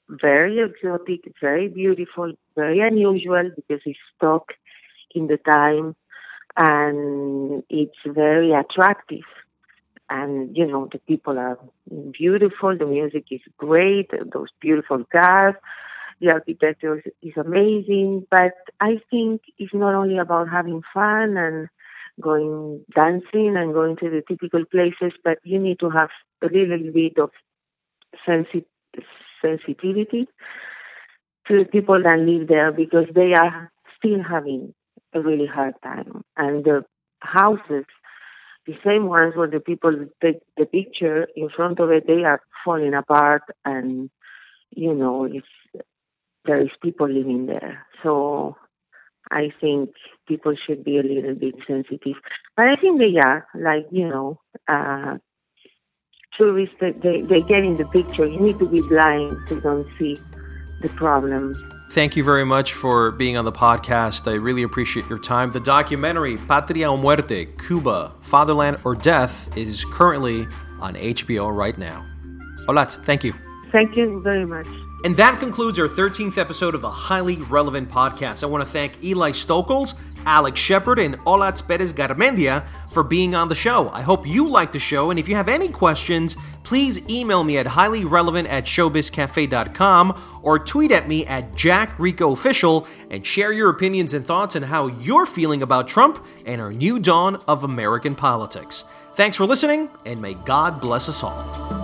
very 0.08 0.58
exotic, 0.60 1.32
very 1.40 1.68
beautiful, 1.68 2.32
very 2.54 2.80
unusual 2.80 3.50
because 3.56 3.80
it's 3.86 3.98
stuck 4.16 4.52
in 5.14 5.26
the 5.28 5.38
time 5.38 5.96
and 6.56 7.62
it's 7.70 7.98
very 8.06 8.52
attractive. 8.52 9.24
And 10.10 10.54
you 10.56 10.66
know 10.66 10.88
the 10.92 10.98
people 10.98 11.38
are 11.38 11.58
beautiful 12.12 12.76
the 12.76 12.84
music 12.84 13.24
is 13.30 13.40
great 13.56 14.10
those 14.32 14.48
beautiful 14.60 15.02
cars 15.10 15.54
the 16.20 16.30
architecture 16.30 17.02
is 17.22 17.32
amazing 17.36 18.26
but 18.30 18.52
i 18.80 18.98
think 19.10 19.40
it's 19.58 19.72
not 19.72 19.94
only 19.94 20.18
about 20.18 20.48
having 20.48 20.82
fun 20.92 21.36
and 21.38 21.68
going 22.20 22.84
dancing 22.94 23.54
and 23.56 23.72
going 23.74 23.96
to 23.96 24.10
the 24.10 24.22
typical 24.28 24.64
places 24.70 25.12
but 25.24 25.38
you 25.44 25.58
need 25.58 25.78
to 25.80 25.90
have 25.90 26.10
a 26.42 26.46
little 26.46 26.92
bit 26.92 27.18
of 27.18 27.30
sensi- 28.26 28.66
sensitivity 29.42 30.28
to 31.46 31.58
the 31.58 31.64
people 31.64 32.00
that 32.02 32.18
live 32.18 32.48
there 32.48 32.72
because 32.72 33.06
they 33.14 33.32
are 33.34 33.70
still 33.98 34.22
having 34.22 34.74
a 35.14 35.20
really 35.20 35.46
hard 35.46 35.74
time 35.82 36.22
and 36.36 36.64
the 36.64 36.84
houses 37.20 37.84
the 38.66 38.74
same 38.84 39.06
ones 39.06 39.34
where 39.36 39.48
the 39.50 39.60
people 39.60 39.92
take 40.22 40.38
the 40.56 40.66
picture 40.66 41.26
in 41.36 41.48
front 41.50 41.80
of 41.80 41.90
it, 41.90 42.06
they 42.06 42.24
are 42.24 42.40
falling 42.64 42.94
apart, 42.94 43.42
and 43.64 44.10
you 44.70 44.94
know, 44.94 45.24
it's 45.24 45.46
there 46.44 46.60
is 46.60 46.70
people 46.82 47.08
living 47.08 47.46
there. 47.46 47.86
So 48.02 48.56
I 49.30 49.52
think 49.60 49.90
people 50.26 50.54
should 50.66 50.84
be 50.84 50.98
a 50.98 51.02
little 51.02 51.34
bit 51.34 51.54
sensitive, 51.66 52.16
but 52.56 52.66
I 52.66 52.76
think 52.76 52.98
they 52.98 53.18
are. 53.22 53.46
Like 53.54 53.86
you 53.90 54.08
know, 54.08 54.40
uh, 54.68 55.18
tourists 56.36 56.74
they, 56.80 56.92
they 56.92 57.22
they 57.22 57.40
get 57.42 57.64
in 57.64 57.76
the 57.76 57.86
picture. 57.86 58.26
You 58.26 58.40
need 58.40 58.58
to 58.58 58.68
be 58.68 58.80
blind 58.82 59.36
to 59.48 59.60
don't 59.60 59.86
see 59.98 60.16
the 60.82 60.88
problem. 60.90 61.54
Thank 61.90 62.16
you 62.16 62.24
very 62.24 62.44
much 62.44 62.72
for 62.72 63.12
being 63.12 63.36
on 63.36 63.44
the 63.44 63.52
podcast. 63.52 64.30
I 64.30 64.34
really 64.34 64.64
appreciate 64.64 65.06
your 65.08 65.18
time. 65.18 65.50
The 65.52 65.60
documentary 65.60 66.36
Patria 66.36 66.90
o 66.90 66.96
Muerte, 66.96 67.46
Cuba, 67.66 68.10
Fatherland 68.22 68.78
or 68.84 68.94
Death 68.94 69.56
is 69.56 69.84
currently 69.84 70.46
on 70.80 70.94
HBO 70.96 71.54
right 71.54 71.78
now. 71.78 72.04
Olatz, 72.66 73.02
thank 73.04 73.22
you. 73.22 73.32
Thank 73.70 73.96
you 73.96 74.20
very 74.22 74.46
much. 74.46 74.66
And 75.04 75.18
that 75.18 75.38
concludes 75.38 75.78
our 75.78 75.86
13th 75.86 76.38
episode 76.38 76.74
of 76.74 76.80
the 76.80 76.88
Highly 76.88 77.36
Relevant 77.36 77.90
Podcast. 77.90 78.42
I 78.42 78.46
want 78.46 78.64
to 78.64 78.70
thank 78.70 79.04
Eli 79.04 79.32
Stokols, 79.32 79.92
Alex 80.24 80.58
Shepard, 80.58 80.98
and 80.98 81.18
Olatz 81.20 81.66
Perez 81.66 81.92
Garmendia 81.92 82.66
for 82.90 83.02
being 83.02 83.34
on 83.34 83.48
the 83.48 83.54
show. 83.54 83.90
I 83.90 84.00
hope 84.00 84.26
you 84.26 84.48
like 84.48 84.72
the 84.72 84.78
show, 84.78 85.10
and 85.10 85.20
if 85.20 85.28
you 85.28 85.34
have 85.34 85.50
any 85.50 85.68
questions, 85.68 86.38
please 86.62 87.06
email 87.10 87.44
me 87.44 87.58
at 87.58 87.66
highlyrelevant 87.66 88.48
at 88.48 88.64
showbizcafe.com 88.64 90.40
or 90.42 90.58
tweet 90.58 90.90
at 90.90 91.06
me 91.06 91.26
at 91.26 91.52
JackRicoOfficial 91.52 92.86
and 93.10 93.26
share 93.26 93.52
your 93.52 93.68
opinions 93.68 94.14
and 94.14 94.24
thoughts 94.24 94.56
on 94.56 94.62
how 94.62 94.86
you're 94.86 95.26
feeling 95.26 95.60
about 95.60 95.86
Trump 95.86 96.24
and 96.46 96.62
our 96.62 96.72
new 96.72 96.98
dawn 96.98 97.36
of 97.46 97.62
American 97.62 98.14
politics. 98.14 98.84
Thanks 99.16 99.36
for 99.36 99.44
listening, 99.44 99.90
and 100.06 100.22
may 100.22 100.32
God 100.32 100.80
bless 100.80 101.10
us 101.10 101.22
all. 101.22 101.83